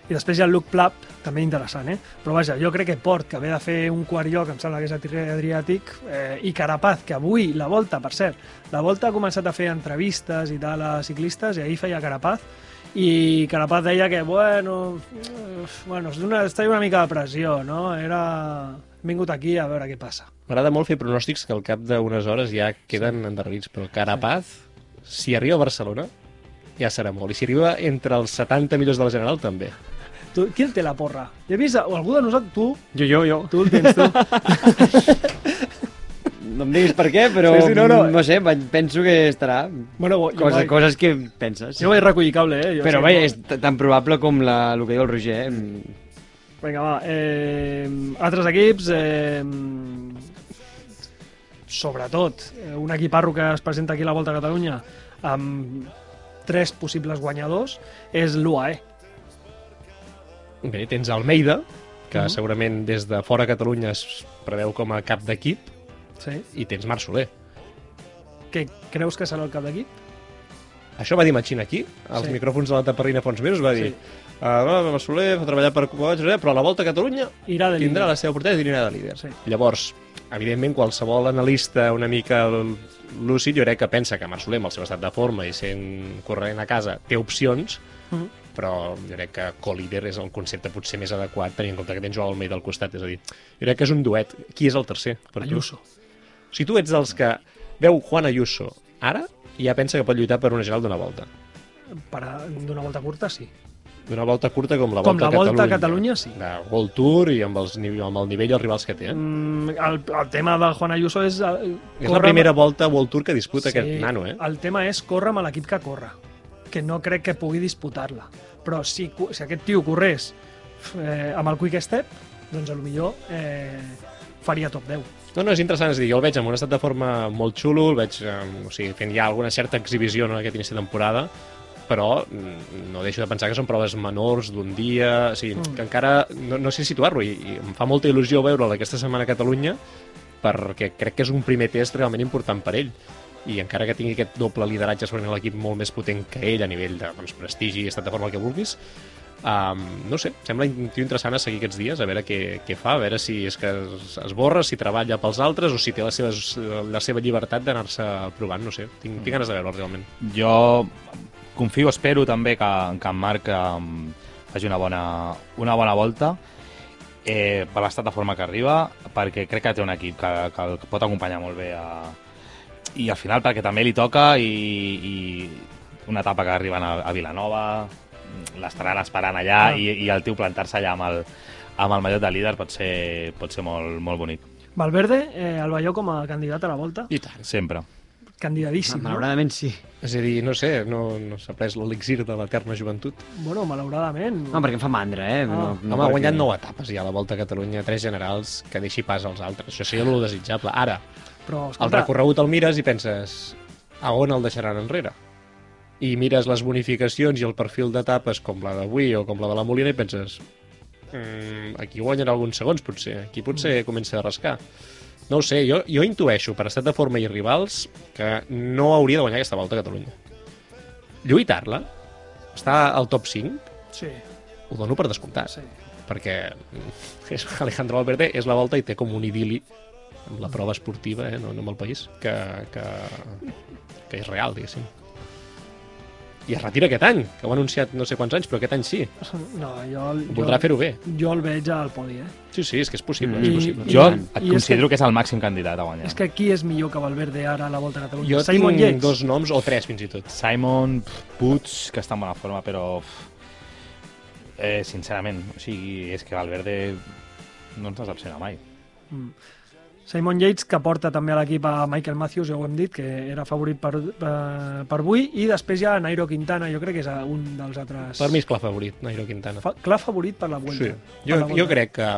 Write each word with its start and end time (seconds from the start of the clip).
I 0.10 0.16
després 0.18 0.38
hi 0.38 0.43
ha 0.43 0.47
el 0.49 0.51
Luke 0.51 0.68
Plapp, 0.72 1.06
també 1.24 1.43
interessant, 1.45 1.88
eh? 1.93 1.95
Però 2.24 2.36
vaja, 2.36 2.58
jo 2.60 2.72
crec 2.74 2.89
que 2.91 2.97
Port, 2.99 3.30
que 3.32 3.39
ve 3.39 3.47
de 3.54 3.60
fer 3.64 3.78
un 3.91 4.04
quart 4.10 4.28
lloc, 4.28 4.49
em 4.51 4.60
sembla 4.60 4.82
que 4.82 4.89
és 4.89 4.91
a 4.91 4.99
Adriàtic, 5.38 5.93
eh, 6.10 6.39
i 6.43 6.51
Carapaz, 6.54 7.06
que 7.08 7.16
avui, 7.16 7.54
la 7.56 7.70
Volta, 7.72 8.01
per 8.04 8.12
cert, 8.12 8.41
la 8.74 8.82
Volta 8.84 9.08
ha 9.08 9.16
començat 9.16 9.47
a 9.47 9.56
fer 9.56 9.70
entrevistes 9.72 10.51
i 10.51 10.60
tal 10.60 10.84
a 10.84 10.91
ciclistes, 11.08 11.58
i 11.58 11.64
ahir 11.64 11.78
feia 11.80 12.01
Carapaz, 12.04 12.43
i 12.95 13.47
Carapaz 13.49 13.86
deia 13.88 14.10
que, 14.12 14.22
bueno, 14.28 14.99
bueno, 15.88 16.12
és 16.12 16.20
una, 16.20 16.43
està 16.45 16.68
una 16.68 16.82
mica 16.84 17.06
de 17.06 17.14
pressió, 17.14 17.62
no? 17.64 17.93
Era... 17.95 18.24
Hem 19.04 19.12
vingut 19.12 19.32
aquí 19.34 19.58
a 19.60 19.66
veure 19.68 19.89
què 19.89 19.97
passa. 19.99 20.30
M'agrada 20.47 20.70
molt 20.72 20.88
fer 20.88 20.95
pronòstics 20.99 21.47
que 21.47 21.51
al 21.56 21.64
cap 21.64 21.82
d'unes 21.84 22.28
hores 22.28 22.54
ja 22.56 22.70
queden 22.88 23.26
endarrerits, 23.28 23.72
però 23.72 23.89
Carapaz, 23.91 24.51
si 25.04 25.36
arriba 25.36 25.58
a 25.58 25.64
Barcelona, 25.64 26.06
ja 26.80 26.90
serà 26.90 27.12
molt. 27.14 27.32
I 27.32 27.38
si 27.38 27.46
arriba 27.46 27.76
entre 27.80 28.16
els 28.18 28.32
70 28.32 28.78
millors 28.82 28.98
de 28.98 29.04
la 29.08 29.12
General, 29.14 29.40
també. 29.40 29.70
Tu, 30.34 30.48
qui 30.56 30.64
el 30.66 30.72
té 30.74 30.82
la 30.82 30.96
porra? 30.98 31.28
Ja 31.48 31.54
he 31.54 31.58
vist, 31.62 31.76
o 31.78 31.94
algú 31.96 32.16
de 32.16 32.22
nosaltres, 32.26 32.54
tu, 32.56 32.72
Jo, 32.98 33.06
jo, 33.06 33.20
jo. 33.30 33.42
tu 33.52 33.64
el 33.64 33.70
tens, 33.70 33.94
tu. 33.96 34.08
No 36.54 36.66
em 36.68 36.74
diguis 36.76 36.92
per 36.94 37.08
què, 37.10 37.24
però 37.34 37.54
Sí, 37.56 37.70
sí, 37.72 37.74
no, 37.78 37.88
no. 37.90 37.96
no 38.14 38.22
sé, 38.22 38.36
penso 38.70 39.02
que 39.02 39.30
estarà. 39.30 39.70
bueno, 39.98 40.18
jo, 40.20 40.28
Coses, 40.38 40.58
vaig, 40.60 40.68
coses 40.70 40.98
que 40.98 41.14
penses. 41.40 41.80
jo 41.80 41.90
vaig 41.90 42.02
recollir 42.04 42.34
cable, 42.36 42.60
eh? 42.60 42.76
Jo 42.78 42.84
Però 42.86 43.00
sé 43.00 43.06
vaja, 43.08 43.24
és 43.26 43.60
tan 43.64 43.78
probable 43.80 44.20
com 44.22 44.42
la, 44.46 44.74
el 44.76 44.84
que 44.86 44.94
diu 44.94 45.02
el 45.02 45.10
Roger. 45.10 45.40
eh? 45.48 45.96
Vinga, 46.64 46.82
va. 46.84 47.00
Eh, 47.06 47.88
altres 48.20 48.46
equips... 48.52 48.90
Eh, 48.94 49.44
sobretot, 51.66 52.44
eh, 52.68 52.76
un 52.76 52.92
equiparro 52.94 53.34
que 53.34 53.54
es 53.56 53.62
presenta 53.62 53.94
aquí 53.94 54.04
a 54.04 54.06
la 54.06 54.12
Volta 54.14 54.30
a 54.30 54.36
Catalunya 54.36 54.76
amb 55.24 55.88
tres 56.46 56.72
possibles 56.72 57.20
guanyadors 57.20 57.80
és 58.14 58.36
l'UAE. 58.36 58.80
Bé, 60.64 60.86
tens 60.88 61.10
Almeida, 61.10 61.62
que 62.10 62.20
Mhm. 62.20 62.30
segurament 62.30 62.86
des 62.86 63.08
de 63.08 63.22
fora 63.24 63.46
Catalunya 63.48 63.91
es 63.91 64.26
preveu 64.46 64.72
com 64.74 64.91
a 64.94 65.02
cap 65.02 65.22
d'equip, 65.22 65.58
Sí. 66.20 66.41
i 66.56 66.66
tens 66.66 66.86
Marc 66.86 67.02
Soler. 67.02 67.28
Què 68.52 68.70
creus 68.91 69.18
que 69.18 69.26
serà 69.26 69.44
el 69.44 69.50
cap 69.50 69.64
d'equip? 69.64 69.88
Això 71.00 71.18
va 71.18 71.24
dir 71.24 71.34
Machín 71.34 71.60
aquí, 71.60 71.86
als 72.08 72.28
Sí. 72.28 72.32
micròfons 72.32 72.70
de 72.70 72.76
la 72.76 72.84
Taparrina 72.84 73.22
fa 73.22 73.32
uns 73.32 73.41
mesos, 73.41 73.64
va 73.66 73.74
dir 73.74 73.88
Sí. 73.88 73.96
uh, 74.41 75.00
Soler 75.00 75.39
fa 75.39 75.46
treballar 75.46 75.74
per 75.74 75.89
Copa 75.89 76.16
però 76.16 76.52
a 76.52 76.54
la 76.54 76.62
volta 76.62 76.84
a 76.84 76.86
Catalunya 76.86 77.30
Irà 77.48 77.72
de 77.72 77.80
tindrà 77.80 78.04
líder. 78.04 78.08
la 78.08 78.16
seva 78.16 78.32
oportunitat 78.32 78.60
i 78.60 78.70
anirà 78.70 78.86
de 78.86 78.91
líder. 78.91 79.18
Sí. 79.18 79.28
Llavors, 79.48 79.96
evidentment, 80.32 80.76
qualsevol 80.76 81.28
analista 81.28 81.91
una 81.91 82.08
mica 82.08 82.48
lúcid, 83.22 83.55
jo 83.57 83.64
crec 83.64 83.80
que 83.80 83.88
pensa 83.88 84.18
que 84.20 84.28
Marc 84.28 84.41
Soler, 84.43 84.57
amb 84.59 84.66
el 84.70 84.72
seu 84.76 84.84
estat 84.84 85.01
de 85.01 85.11
forma 85.11 85.45
i 85.47 85.53
sent 85.53 86.22
corrent 86.28 86.59
a 86.59 86.66
casa, 86.66 86.99
té 87.07 87.18
opcions, 87.18 87.80
Mhm. 88.11 88.28
però 88.55 88.95
jo 88.95 89.16
crec 89.16 89.32
que 89.32 89.51
co-líder 89.59 90.05
és 90.07 90.18
el 90.18 90.30
concepte 90.32 90.70
potser 90.70 90.99
més 90.99 91.11
adequat 91.11 91.55
tenint 91.55 91.74
en 91.74 91.78
compte 91.78 91.93
que 91.93 92.01
tens 92.01 92.16
Joao 92.16 92.30
Almeida 92.30 92.53
al 92.55 92.61
costat, 92.61 92.93
és 92.95 93.01
a 93.01 93.05
dir, 93.05 93.20
jo 93.20 93.66
crec 93.66 93.78
que 93.78 93.84
és 93.84 93.91
un 93.91 94.03
duet. 94.03 94.36
Qui 94.53 94.68
és 94.68 94.76
el 94.76 94.86
tercer? 94.86 95.18
Per 95.32 95.41
tu? 95.43 95.49
Ayuso. 95.49 95.80
Si 96.51 96.66
tu 96.66 96.78
ets 96.78 96.89
dels 96.91 97.14
que 97.16 97.38
veu 97.80 97.99
Juan 97.99 98.26
Ayuso 98.26 98.76
ara, 99.01 99.26
ja 99.57 99.74
pensa 99.74 99.97
que 99.97 100.03
pot 100.03 100.16
lluitar 100.16 100.39
per 100.39 100.53
una 100.53 100.64
general 100.64 100.82
d'una 100.84 100.95
volta. 100.95 101.26
Per 102.09 102.22
D'una 102.49 102.82
volta 102.82 103.01
curta, 103.01 103.30
sí. 103.30 103.47
D'una 104.04 104.26
volta 104.28 104.49
curta 104.51 104.76
com 104.78 104.91
la 104.93 105.01
Com 105.01 105.16
volta 105.16 105.30
la 105.30 105.32
a 105.32 105.38
Volta 105.38 105.64
a 105.64 105.68
Catalunya. 105.70 105.78
Catalunya, 105.78 106.16
sí. 106.18 106.32
De 106.38 106.49
World 106.70 106.91
Tour 106.93 107.30
i 107.32 107.38
amb, 107.41 107.58
els, 107.62 107.78
nive- 107.80 108.01
amb 108.04 108.18
el 108.20 108.28
nivell 108.28 108.49
i 108.51 108.54
els 108.58 108.62
rivals 108.62 108.86
que 108.86 108.95
té. 108.99 109.08
Eh? 109.08 109.14
Mm, 109.16 109.70
el, 109.78 110.01
el 110.20 110.30
tema 110.30 110.58
del 110.60 110.74
Juan 110.74 110.91
Ayuso 110.91 111.24
és... 111.24 111.39
eh, 111.39 111.72
És 112.01 112.10
la 112.10 112.18
amb- 112.18 112.26
primera 112.28 112.51
volta 112.51 112.88
World 112.91 113.10
Tour 113.14 113.24
que 113.24 113.34
disputa 113.34 113.72
sí. 113.72 113.78
aquest 113.78 114.01
nano, 114.01 114.26
eh? 114.28 114.36
El 114.43 114.58
tema 114.60 114.84
és 114.89 114.99
córrer 115.08 115.32
amb 115.32 115.39
l'equip 115.47 115.66
que 115.72 115.80
corre, 115.80 116.10
que 116.70 116.82
no 116.84 116.99
crec 117.01 117.24
que 117.30 117.34
pugui 117.39 117.60
disputar-la. 117.64 118.28
Però 118.64 118.84
si, 118.84 119.08
cu- 119.16 119.30
si 119.32 119.43
aquest 119.43 119.64
tio 119.64 119.82
corrés 119.88 120.34
eh, 120.99 121.32
amb 121.36 121.47
el 121.54 121.58
Quick 121.58 121.80
Step, 121.82 122.06
doncs 122.51 122.70
a 122.70 122.76
lo 122.76 122.84
millor 122.84 123.16
eh, 123.32 123.80
faria 124.43 124.70
top 124.70 124.84
10. 124.88 124.99
No, 125.38 125.41
no, 125.47 125.51
és 125.56 125.60
interessant, 125.64 125.89
és 125.95 125.97
a 125.97 126.01
dir, 126.04 126.12
jo 126.12 126.20
el 126.20 126.28
veig 126.28 126.36
en 126.38 126.45
un 126.45 126.54
estat 126.54 126.70
de 126.70 126.78
forma 126.78 127.30
molt 127.34 127.56
xulo, 127.58 127.88
el 127.89 127.95
veig 128.04 128.20
eh, 128.22 128.36
o 128.68 128.70
sigui, 128.70 128.91
fent 128.99 129.16
ja 129.16 129.26
alguna 129.32 129.49
certa 129.49 129.80
exhibició 129.80 130.28
en 130.28 130.36
aquest 130.38 130.60
inici 130.60 130.76
de 130.76 130.82
temporada, 130.84 131.24
però 131.88 132.24
mm, 132.26 132.92
no 132.94 133.04
deixo 133.04 133.22
de 133.22 133.28
pensar 133.28 133.50
que 133.52 133.58
són 133.58 133.68
proves 133.70 133.96
menors 134.00 134.52
d'un 134.54 134.74
dia, 134.78 135.32
o 135.34 135.36
sigui, 135.40 135.56
Mm. 135.56 135.76
que 135.76 135.84
encara 135.86 136.14
no, 136.36 136.58
no 136.58 136.72
sé 136.72 136.86
situar-lo 136.86 137.22
i, 137.22 137.34
i 137.34 137.58
em 137.62 137.74
fa 137.78 137.86
molta 137.86 138.10
il·lusió 138.10 138.42
veure'l 138.44 138.72
aquesta 138.74 138.98
setmana 138.98 139.28
a 139.28 139.30
Catalunya 139.30 139.76
perquè 140.44 140.92
crec 141.00 141.16
que 141.16 141.24
és 141.24 141.32
un 141.32 141.44
primer 141.44 141.70
test 141.72 141.96
realment 141.96 142.22
important 142.22 142.62
per 142.64 142.76
ell 142.76 142.90
i 143.48 143.60
encara 143.60 143.86
que 143.86 143.96
tingui 143.96 144.14
aquest 144.16 144.38
doble 144.40 144.68
lideratge 144.68 145.08
sobre 145.08 145.24
l'equip 145.28 145.56
molt 145.56 145.78
més 145.80 145.92
potent 145.92 146.24
que 146.32 146.40
ell 146.54 146.64
a 146.64 146.68
nivell 146.68 146.98
de 147.00 147.12
doncs, 147.16 147.36
prestigi 147.36 147.84
i 147.84 147.92
estat 147.92 148.06
de 148.08 148.12
forma 148.12 148.28
el 148.28 148.36
que 148.36 148.42
vulguis 148.44 148.78
Um, 149.44 149.82
no 150.08 150.16
sé, 150.16 150.30
sembla 150.48 150.64
interessant 150.64 151.36
a 151.36 151.40
seguir 151.42 151.58
aquests 151.60 151.76
dies, 151.76 152.00
a 152.00 152.06
veure 152.08 152.22
què, 152.24 152.62
què 152.64 152.78
fa, 152.80 152.94
a 152.96 153.02
veure 153.02 153.18
si 153.20 153.42
és 153.44 153.58
que 153.60 153.68
es, 153.76 154.14
es 154.24 154.36
borra, 154.40 154.62
si 154.64 154.78
treballa 154.80 155.18
pels 155.20 155.42
altres 155.44 155.76
o 155.76 155.80
si 155.84 155.92
té 155.92 156.00
la 156.00 156.14
seva, 156.16 156.30
la 156.88 157.02
seva 157.04 157.20
llibertat 157.20 157.66
d'anar-se 157.66 158.06
provant, 158.38 158.64
no 158.64 158.72
sé, 158.72 158.86
tinc, 159.02 159.20
tinc 159.20 159.36
ganes 159.36 159.52
de 159.52 159.58
veure 159.58 159.74
realment. 159.76 160.06
Jo 160.32 160.54
confio, 161.56 161.89
espero 161.89 162.26
també 162.26 162.56
que, 162.58 162.72
que 162.99 163.10
en 163.10 163.20
Marc 163.20 163.49
um, 163.54 164.12
faci 164.54 164.68
una 164.70 164.78
bona, 164.78 165.04
una 165.58 165.76
bona 165.76 165.93
volta 165.97 166.36
eh, 167.26 167.66
per 167.72 167.84
l'estat 167.84 168.06
de 168.06 168.14
forma 168.14 168.36
que 168.36 168.43
arriba, 168.45 168.89
perquè 169.14 169.47
crec 169.49 169.64
que 169.64 169.74
té 169.78 169.84
un 169.84 169.93
equip 169.93 170.18
que, 170.20 170.32
que 170.56 170.68
el 170.68 170.78
pot 170.89 171.04
acompanyar 171.04 171.39
molt 171.43 171.58
bé 171.58 171.72
a... 171.78 171.86
i 172.95 173.10
al 173.10 173.18
final 173.18 173.41
perquè 173.41 173.64
també 173.64 173.84
li 173.84 173.93
toca 173.93 174.34
i, 174.38 174.45
i 174.45 175.16
una 176.12 176.22
etapa 176.22 176.43
que 176.43 176.51
arriben 176.54 176.84
a, 176.84 176.95
a 177.01 177.14
Vilanova 177.16 177.64
l'estaran 178.60 178.99
esperant 179.01 179.38
allà 179.39 179.62
Ah. 179.70 179.76
i, 179.78 180.06
i 180.06 180.10
el 180.10 180.24
tio 180.24 180.36
plantar-se 180.36 180.78
allà 180.80 180.93
amb 180.97 181.08
el, 181.08 181.22
amb 181.78 181.93
el 181.93 182.01
mallot 182.01 182.22
de 182.22 182.32
líder 182.32 182.56
pot 182.58 182.74
ser, 182.74 183.34
pot 183.39 183.54
ser 183.54 183.64
molt, 183.66 184.01
molt 184.01 184.20
bonic, 184.20 184.41
Valverde, 184.76 185.20
eh, 185.36 185.60
el 185.62 185.70
veieu 185.70 185.93
com 185.93 186.10
a 186.10 186.24
candidat 186.26 186.64
a 186.66 186.72
la 186.72 186.76
volta? 186.76 187.06
I 187.14 187.20
tant. 187.22 187.43
sempre. 187.45 187.84
Candidadíssim, 188.44 189.00
no? 189.00 189.08
Malauradament 189.08 189.50
sí. 189.56 189.70
És 190.04 190.14
a 190.20 190.22
dir, 190.24 190.36
no 190.44 190.52
sé, 190.58 190.72
no, 190.89 191.16
no 191.20 191.38
s'ha 191.39 191.56
pres 191.56 191.78
l'elixir 191.80 192.20
de 192.28 192.36
l'eterna 192.36 192.76
joventut. 192.76 193.22
Bueno, 193.46 193.64
malauradament. 193.70 194.41
No, 194.52 194.60
perquè 194.60 194.76
em 194.76 194.82
fa 194.84 194.91
mandra, 194.91 195.28
eh? 195.32 195.44
Ah. 195.44 195.48
No, 195.48 195.62
No, 195.82 195.96
Home, 195.96 196.04
ha 196.06 196.12
guanyat 196.12 196.36
nou 196.36 196.52
etapes 196.56 196.91
ja 196.91 197.02
a 197.02 197.08
la 197.08 197.14
Volta 197.16 197.38
a 197.38 197.39
Catalunya, 197.39 197.86
tres 197.88 198.04
generals, 198.04 198.58
que 198.72 198.82
deixi 198.84 199.04
pas 199.08 199.24
als 199.26 199.39
altres. 199.41 199.72
Això 199.72 199.88
seria 199.88 200.04
el 200.04 200.22
desitjable. 200.26 200.74
Ara, 200.74 201.00
Però, 201.48 201.66
el 201.70 201.78
escolta, 201.78 202.02
recorregut 202.02 202.39
el 202.44 202.52
mires 202.52 202.78
i 202.80 202.84
penses 202.84 203.56
a 204.02 204.12
on 204.12 204.32
el 204.36 204.44
deixaran 204.44 204.78
enrere? 204.84 205.12
I 206.04 206.18
mires 206.20 206.48
les 206.52 206.64
bonificacions 206.68 207.39
i 207.39 207.48
el 207.48 207.56
perfil 207.56 207.91
d'etapes 207.96 208.41
com 208.44 208.60
la 208.64 208.74
d'avui 208.76 209.14
o 209.16 209.24
com 209.28 209.39
la 209.39 209.48
de 209.52 209.56
la 209.56 209.64
Molina 209.64 209.94
i 209.94 209.96
penses 209.96 210.39
mm, 211.14 211.78
aquí 211.80 212.02
guanyarà 212.04 212.34
alguns 212.36 212.60
segons 212.60 212.84
potser, 212.84 213.22
aquí 213.30 213.44
potser 213.46 213.86
comença 213.88 214.18
a 214.20 214.24
rascar. 214.26 214.58
No 215.30 215.40
ho 215.40 215.46
sé, 215.46 215.64
jo, 215.68 215.82
jo 215.88 216.04
intueixo 216.06 216.56
per 216.58 216.68
estat 216.70 216.86
de 216.86 216.94
forma 216.94 217.22
i 217.22 217.28
rivals 217.32 217.86
que 218.16 218.44
no 218.50 218.94
hauria 218.96 219.20
de 219.20 219.28
guanyar 219.28 219.40
aquesta 219.40 219.60
volta 219.60 219.78
a 219.78 219.82
Catalunya. 219.82 220.12
Lluitar-la, 221.24 221.80
estar 222.54 222.92
al 222.92 223.08
top 223.10 223.30
5, 223.32 223.72
Sí, 223.94 224.10
ho 224.70 224.76
dono 224.76 224.96
per 224.98 225.06
descomptat 225.06 225.52
sí. 225.54 225.62
perquè 226.10 226.36
és, 227.30 227.46
Alejandro 227.64 228.00
Valverde 228.00 228.32
és 228.34 228.48
la 228.50 228.58
volta 228.58 228.80
i 228.80 228.86
té 228.86 228.98
com 228.98 229.14
un 229.14 229.24
idili 229.28 229.62
amb 230.24 230.40
la 230.42 230.50
prova 230.50 230.74
esportiva, 230.74 231.28
eh, 231.30 231.40
no, 231.40 231.54
no 231.54 231.64
amb 231.64 231.74
el 231.74 231.80
país, 231.80 232.08
que, 232.24 232.34
que, 232.74 232.84
que 234.10 234.22
és 234.22 234.30
real, 234.32 234.56
diguéssim. 234.56 234.86
I 236.46 236.56
es 236.58 236.62
retira 236.62 236.88
aquest 236.89 237.04
any, 237.08 237.22
que 237.39 237.48
ho 237.48 237.52
ha 237.52 237.56
anunciat 237.56 237.94
no 237.96 238.04
sé 238.06 238.18
quants 238.20 238.34
anys, 238.36 238.50
però 238.52 238.58
aquest 238.60 238.74
any 238.76 238.84
sí. 238.84 238.98
No, 239.62 239.70
jo, 239.88 240.08
Voldrà 240.36 240.58
jo, 240.58 240.62
fer-ho 240.66 240.78
bé. 240.78 240.89
jo 241.20 241.32
el 241.32 241.41
veig 241.41 241.70
al 241.72 241.89
podi, 241.96 242.18
eh? 242.20 242.26
Sí, 242.52 242.64
sí, 242.68 242.82
és 242.82 242.89
que 242.91 242.98
és 242.98 243.02
possible. 243.02 243.38
Mm. 243.39 243.44
És 243.44 243.48
I- 243.50 243.56
possible. 243.56 243.84
i- 243.88 243.94
Jo 243.94 244.04
tant. 244.10 244.22
et 244.36 244.44
I 244.44 244.46
és 244.48 244.52
considero 244.52 244.89
que- 244.89 244.89
que 244.89 244.96
és 244.96 245.02
el 245.08 245.14
màxim 245.16 245.39
candidat 245.39 245.80
a 245.80 245.84
guanyar. 245.84 246.06
És 246.06 246.14
que 246.14 246.28
qui 246.30 246.52
és 246.52 246.64
millor 246.64 246.91
que 246.91 247.00
Valverde 247.00 247.48
ara 247.48 247.68
a 247.68 247.70
la 247.70 247.80
Volta 247.80 248.00
a 248.00 248.04
Catalunya? 248.10 248.30
Jo 248.36 248.44
Simon 248.44 248.76
tinc 248.76 248.82
Yates? 248.82 249.02
dos 249.02 249.24
noms, 249.24 249.52
o 249.52 249.62
tres 249.62 249.86
fins 249.88 250.02
i 250.02 250.08
tot. 250.10 250.28
Simon 250.30 251.02
Puig, 251.39 251.64
que 251.94 252.00
està 252.02 252.14
en 252.16 252.20
bona 252.20 252.34
forma, 252.34 252.62
però... 252.62 253.02
Eh, 254.58 254.84
sincerament, 254.86 255.41
o 255.56 255.60
sigui, 255.60 256.12
és 256.14 256.24
que 256.24 256.36
Valverde 256.36 256.94
no 257.82 257.89
ens 257.89 257.98
decepciona 257.98 258.38
mai. 258.38 258.58
Mm. 259.10 259.30
Simon 260.06 260.38
Yates, 260.39 260.66
que 260.68 260.78
porta 260.84 261.10
també 261.16 261.32
a 261.32 261.38
l'equip 261.39 261.64
a 261.66 261.88
Michael 261.88 262.18
Matthews, 262.20 262.49
ja 262.51 262.58
ho 262.58 262.66
hem 262.68 262.76
dit, 262.76 262.91
que 262.91 263.06
era 263.32 263.45
favorit 263.47 263.80
per, 263.80 263.93
per, 264.20 264.34
per 264.89 264.99
avui, 264.99 265.30
i 265.39 265.45
després 265.47 265.80
hi 265.82 265.86
ha 265.88 265.93
Nairo 266.04 266.26
Quintana, 266.28 266.68
jo 266.70 266.82
crec 266.82 266.97
que 266.99 267.04
és 267.06 267.08
un 267.24 267.45
dels 267.58 267.78
altres... 267.80 268.20
Per 268.20 268.28
mi 268.34 268.41
és 268.41 268.45
clar 268.49 268.60
favorit, 268.60 268.99
Nairo 269.01 269.24
Quintana. 269.26 269.64
Fa, 269.64 269.72
clar 269.82 269.97
favorit 270.04 270.36
per 270.38 270.49
la 270.51 270.60
Vuelta. 270.60 270.91
Sí. 270.91 271.22
Jo, 271.30 271.38
la 271.39 271.47
jo 271.47 271.54
Vuelta. 271.56 271.70
crec 271.72 271.93
que 271.95 272.10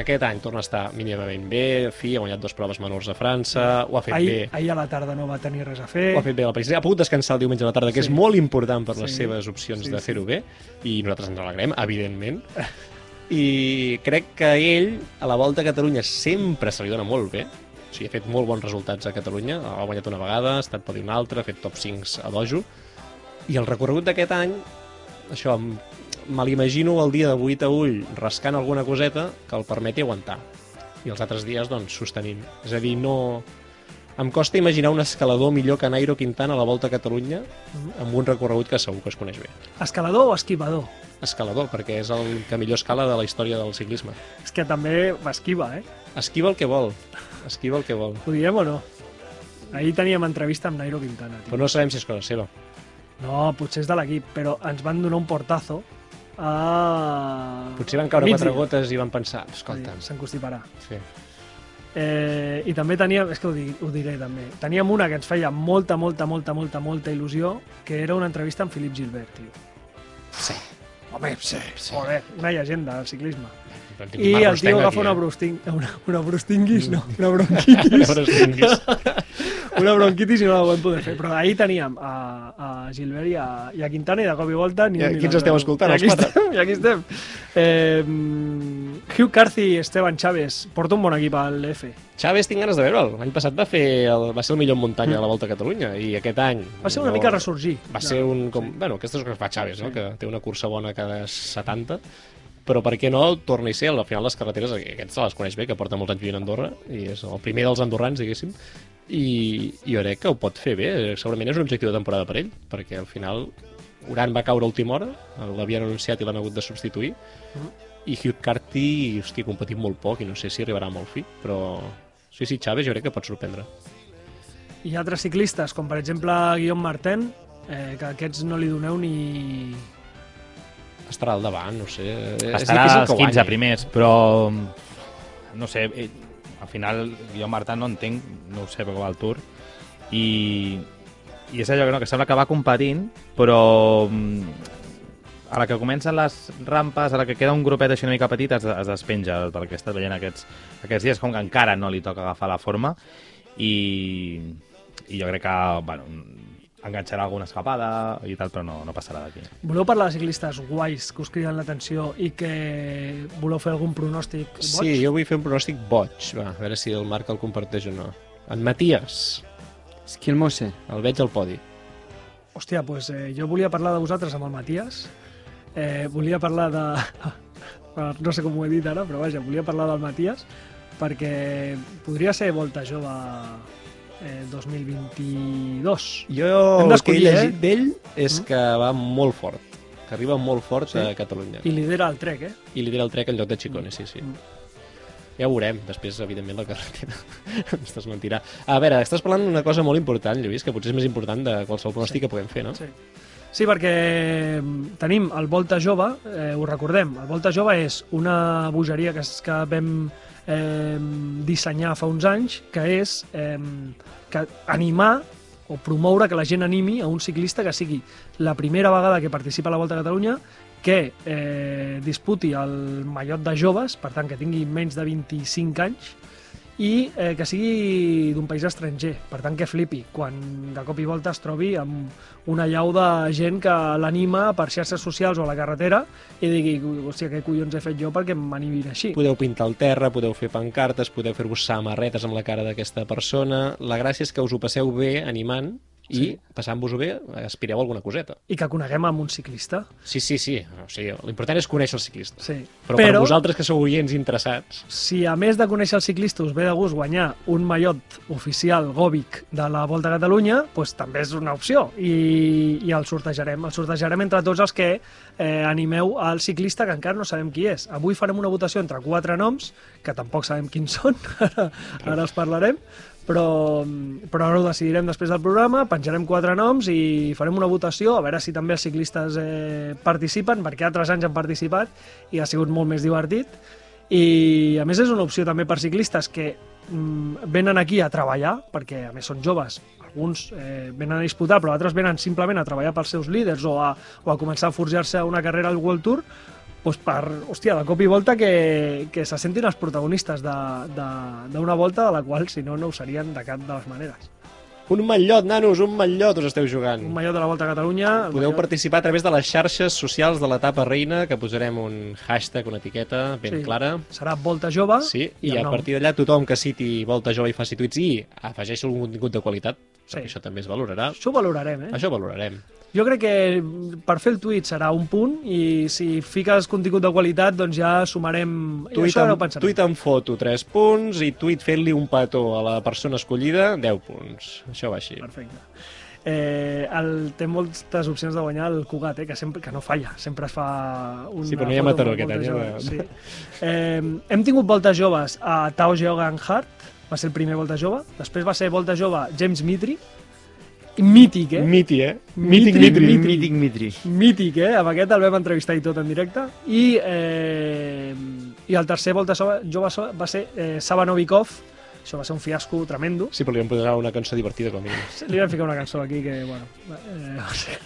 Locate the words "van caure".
57.98-58.30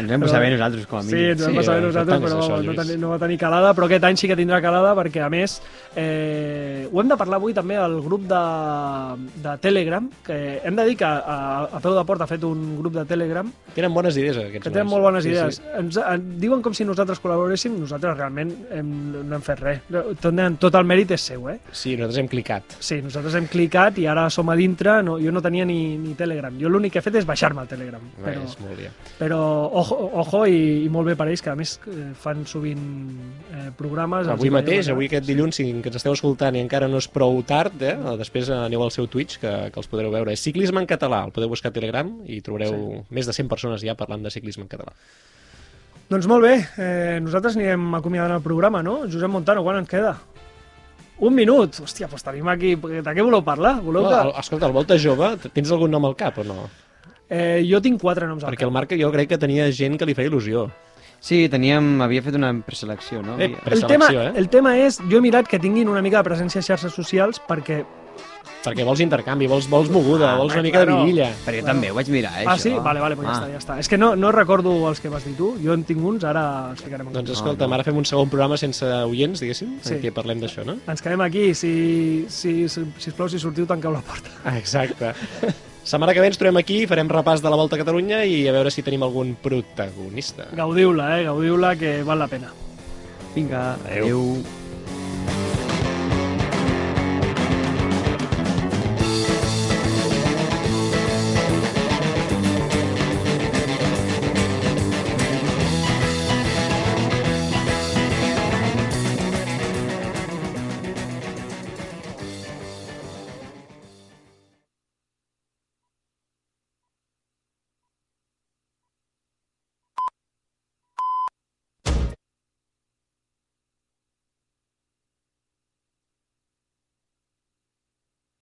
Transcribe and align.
Ens 0.00 0.08
vam 0.10 0.22
passar 0.22 0.40
bé 0.40 0.50
nosaltres, 0.52 0.86
com 0.86 0.98
a 0.98 1.02
Sí, 1.02 1.14
mínim. 1.14 1.30
ens 1.32 1.42
vam 1.42 1.50
Sí, 1.52 1.56
passar 1.58 1.74
bé 1.74 1.80
eh, 1.80 1.86
nosaltres, 1.86 2.20
però 2.24 2.38
això, 2.40 2.56
no, 2.64 2.74
teni, 2.78 2.96
no 3.00 3.08
va 3.10 3.18
tenir 3.18 3.38
calada, 3.38 3.72
però 3.74 3.86
aquest 3.86 4.04
any 4.08 4.16
sí 4.16 4.28
que 4.30 4.36
tindrà 4.38 4.60
calada 4.62 4.94
perquè, 4.96 5.20
a 5.26 5.28
més, 5.30 5.60
eh, 5.96 6.88
ho 6.92 7.00
hem 7.02 7.08
de 7.10 7.16
parlar 7.20 7.36
avui 7.40 7.52
també 7.54 7.76
al 7.76 7.98
grup 8.02 8.22
de, 8.30 8.40
de 9.44 9.54
Telegram, 9.62 10.08
que 10.26 10.60
hem 10.64 10.76
de 10.78 10.84
dir 10.88 10.96
que 11.00 11.04
a, 11.04 11.68
a 11.70 11.80
Peu 11.82 11.94
de 11.96 12.04
Port 12.08 12.22
ha 12.24 12.28
fet 12.30 12.44
un 12.46 12.76
grup 12.78 12.94
de 12.94 13.04
Telegram 13.08 13.50
Tenen 13.74 13.92
bones 13.94 14.16
idees, 14.18 14.36
aquests 14.36 14.64
que 14.64 14.70
tenen 14.72 14.88
molt 14.90 15.02
bones 15.06 15.24
Sí, 15.24 15.30
idees. 15.34 15.56
sí. 15.60 15.62
Ens, 15.78 15.98
en, 16.02 16.24
diuen 16.40 16.62
com 16.64 16.74
si 16.74 16.84
nosaltres 16.88 17.20
col·laboréssim, 17.22 17.76
nosaltres 17.78 18.16
realment 18.16 18.50
hem, 18.74 18.88
no 19.28 19.36
hem 19.38 19.44
fet 19.46 19.60
res. 19.62 19.82
Tot, 20.20 20.40
tot 20.60 20.78
el 20.80 20.88
mèrit 20.88 21.10
és 21.16 21.20
seu, 21.32 21.48
eh? 21.52 21.58
Sí, 21.72 21.94
nosaltres 21.96 22.22
hem 22.24 22.28
clicat. 22.32 22.76
Sí, 22.80 23.00
nosaltres 23.04 23.36
hem 23.38 23.46
clicat 23.50 23.98
i 24.02 24.06
ara 24.10 24.28
som 24.30 24.48
a 24.50 24.56
dintre, 24.58 25.00
no, 25.06 25.18
jo 25.22 25.30
no 25.34 25.42
tenia 25.44 25.66
ni, 25.68 25.96
ni 26.00 26.14
Telegram. 26.18 26.54
Jo 26.60 26.68
l'únic 26.72 26.94
que 26.96 27.02
he 27.02 27.06
fet 27.06 27.20
és 27.22 27.26
baixar-me 27.28 27.62
el 27.66 27.68
Telegram. 27.70 28.02
Però... 28.16 28.30
Però, 28.30 28.44
És 28.46 28.56
molt 28.62 28.78
bé. 28.78 28.90
però 29.18 29.39
ojo, 29.40 29.96
ojo 30.22 30.42
i, 30.48 30.60
i 30.84 30.88
molt 30.92 31.10
bé 31.10 31.14
per 31.18 31.26
ells, 31.30 31.42
que 31.44 31.50
a 31.52 31.56
més 31.58 31.76
eh, 31.90 32.10
fan 32.18 32.44
sovint 32.48 32.82
eh, 33.50 33.68
programes. 33.78 34.28
Avui 34.32 34.52
mateix, 34.54 34.90
avui 34.92 35.08
aquest 35.10 35.26
dilluns, 35.28 35.58
si 35.60 35.66
que 35.82 35.90
ens 35.92 36.00
esteu 36.00 36.16
escoltant 36.16 36.56
i 36.58 36.62
encara 36.64 36.88
no 36.90 37.00
és 37.02 37.08
prou 37.10 37.40
tard, 37.46 37.76
eh? 37.82 37.96
després 38.20 38.52
aneu 38.54 38.84
al 38.84 38.94
seu 38.94 39.08
Twitch, 39.10 39.40
que, 39.42 39.52
que 39.72 39.82
els 39.82 39.90
podreu 39.90 40.12
veure. 40.14 40.34
És 40.34 40.44
Ciclisme 40.44 40.82
en 40.82 40.88
català, 40.90 41.24
el 41.28 41.34
podeu 41.36 41.52
buscar 41.52 41.72
a 41.72 41.76
Telegram 41.76 42.10
i 42.26 42.40
trobareu 42.44 42.76
sí. 42.76 43.02
més 43.16 43.30
de 43.30 43.36
100 43.36 43.50
persones 43.52 43.84
ja 43.84 43.96
parlant 43.98 44.24
de 44.24 44.32
ciclisme 44.32 44.66
en 44.66 44.72
català. 44.72 44.94
Doncs 46.10 46.26
molt 46.26 46.42
bé, 46.42 46.56
eh, 46.82 47.18
nosaltres 47.22 47.54
anirem 47.54 47.94
acomiadant 47.94 48.34
el 48.34 48.42
programa, 48.42 48.82
no? 48.82 49.04
Josep 49.06 49.30
Montano, 49.30 49.62
quan 49.62 49.78
ens 49.78 49.90
queda? 49.90 50.16
Un 51.20 51.36
minut! 51.36 51.76
Hòstia, 51.84 52.08
doncs 52.10 52.24
tenim 52.24 52.48
aquí... 52.48 52.72
De 52.80 53.12
què 53.12 53.22
voleu 53.22 53.44
parlar? 53.46 53.76
Voleu 53.84 54.08
No, 54.08 54.10
que... 54.10 54.40
escolta, 54.40 54.66
el 54.66 54.74
Volta 54.74 54.96
Jove, 54.98 55.34
tens 55.52 55.70
algun 55.70 55.92
nom 55.92 56.08
al 56.08 56.16
cap 56.18 56.40
o 56.40 56.46
no? 56.48 56.64
Eh, 57.30 57.62
jo 57.70 57.80
tinc 57.80 58.00
quatre 58.02 58.26
noms 58.26 58.42
al 58.44 58.50
Perquè 58.52 58.66
el. 58.66 58.72
Marc 58.74 58.90
jo 58.98 59.10
crec 59.14 59.28
que 59.30 59.38
tenia 59.38 59.70
gent 59.72 59.96
que 59.96 60.04
li 60.06 60.14
feia 60.18 60.28
il·lusió. 60.28 60.68
Sí, 61.20 61.48
teníem, 61.52 62.00
havia 62.02 62.22
fet 62.24 62.34
una 62.34 62.50
preselecció, 62.64 63.20
no? 63.22 63.34
Eh, 63.38 63.44
Havia- 63.44 63.58
El 63.76 63.86
tema, 63.86 64.06
preselecció, 64.08 64.22
eh? 64.22 64.32
el 64.40 64.48
tema 64.48 64.76
és, 64.78 64.98
jo 65.10 65.18
he 65.18 65.20
mirat 65.20 65.46
que 65.46 65.58
tinguin 65.60 65.88
una 65.88 66.00
mica 66.02 66.16
de 66.22 66.24
presència 66.30 66.60
a 66.60 66.62
xarxes 66.64 66.92
socials 66.96 67.40
perquè... 67.46 67.84
Perquè 68.64 68.84
vols 68.84 69.00
intercanvi, 69.00 69.46
vols, 69.48 69.68
vols 69.72 69.88
moguda, 69.88 70.34
Ah, 70.34 70.36
vols 70.36 70.52
una 70.52 70.62
mica 70.62 70.80
de 70.80 70.86
claro. 70.86 71.04
vidilla. 71.04 71.30
Però 71.46 71.60
jo 71.60 71.64
també 71.64 71.90
ho 71.90 71.94
vaig 71.94 72.08
mirar, 72.12 72.32
eh, 72.42 72.44
ah, 72.46 72.56
això. 72.56 72.62
sí? 72.66 72.72
Vale, 72.84 73.00
vale, 73.00 73.16
pues 73.16 73.28
ja 73.28 73.32
Ah. 73.32 73.38
està, 73.40 73.52
ja 73.52 73.58
està. 73.58 73.78
És 73.78 73.88
que 73.88 73.96
no, 73.96 74.16
no 74.16 74.32
recordo 74.32 74.74
els 74.88 75.00
que 75.00 75.08
vas 75.08 75.24
dir 75.24 75.34
tu, 75.36 75.54
jo 75.62 75.72
en 75.72 75.84
tinc 75.84 76.02
uns, 76.04 76.24
ara 76.24 76.70
els 76.72 76.82
ficarem 76.82 77.06
en 77.08 77.12
Doncs 77.14 77.30
escolta, 77.30 77.66
no. 77.66 77.74
ara 77.74 77.84
fem 77.84 77.96
un 77.96 78.04
segon 78.04 78.28
programa 78.28 78.56
sense 78.58 78.84
oients, 78.84 79.40
diguéssim, 79.40 79.78
Sí. 79.82 79.94
en 79.94 80.02
què 80.02 80.12
parlem 80.12 80.40
d'això, 80.40 80.64
no? 80.66 80.76
Ens 80.88 81.00
quedem 81.00 81.20
aquí, 81.22 81.54
si, 81.54 82.26
si, 82.28 82.68
si, 82.68 82.84
sisplau, 82.98 83.28
si 83.28 83.38
sortiu, 83.38 83.66
tanqueu 83.66 83.92
la 83.92 84.00
porta. 84.02 84.28
Ah, 84.44 84.58
exacte. 84.58 85.14
Setmana 85.84 86.12
que 86.14 86.20
ve 86.20 86.28
ens 86.30 86.38
trobem 86.38 86.60
aquí, 86.60 86.82
farem 86.86 87.08
repàs 87.10 87.42
de 87.42 87.50
la 87.50 87.56
Volta 87.56 87.78
a 87.78 87.80
Catalunya 87.80 88.22
i 88.28 88.42
a 88.48 88.52
veure 88.54 88.70
si 88.70 88.84
tenim 88.86 89.02
algun 89.02 89.34
protagonista. 89.42 90.50
Gaudiu-la, 90.56 91.10
eh? 91.18 91.24
Gaudiu-la, 91.26 91.74
que 91.80 92.02
val 92.06 92.20
la 92.20 92.28
pena. 92.28 92.52
Vinga, 93.34 93.74
Adéu. 93.86 94.04
adéu. 94.04 94.59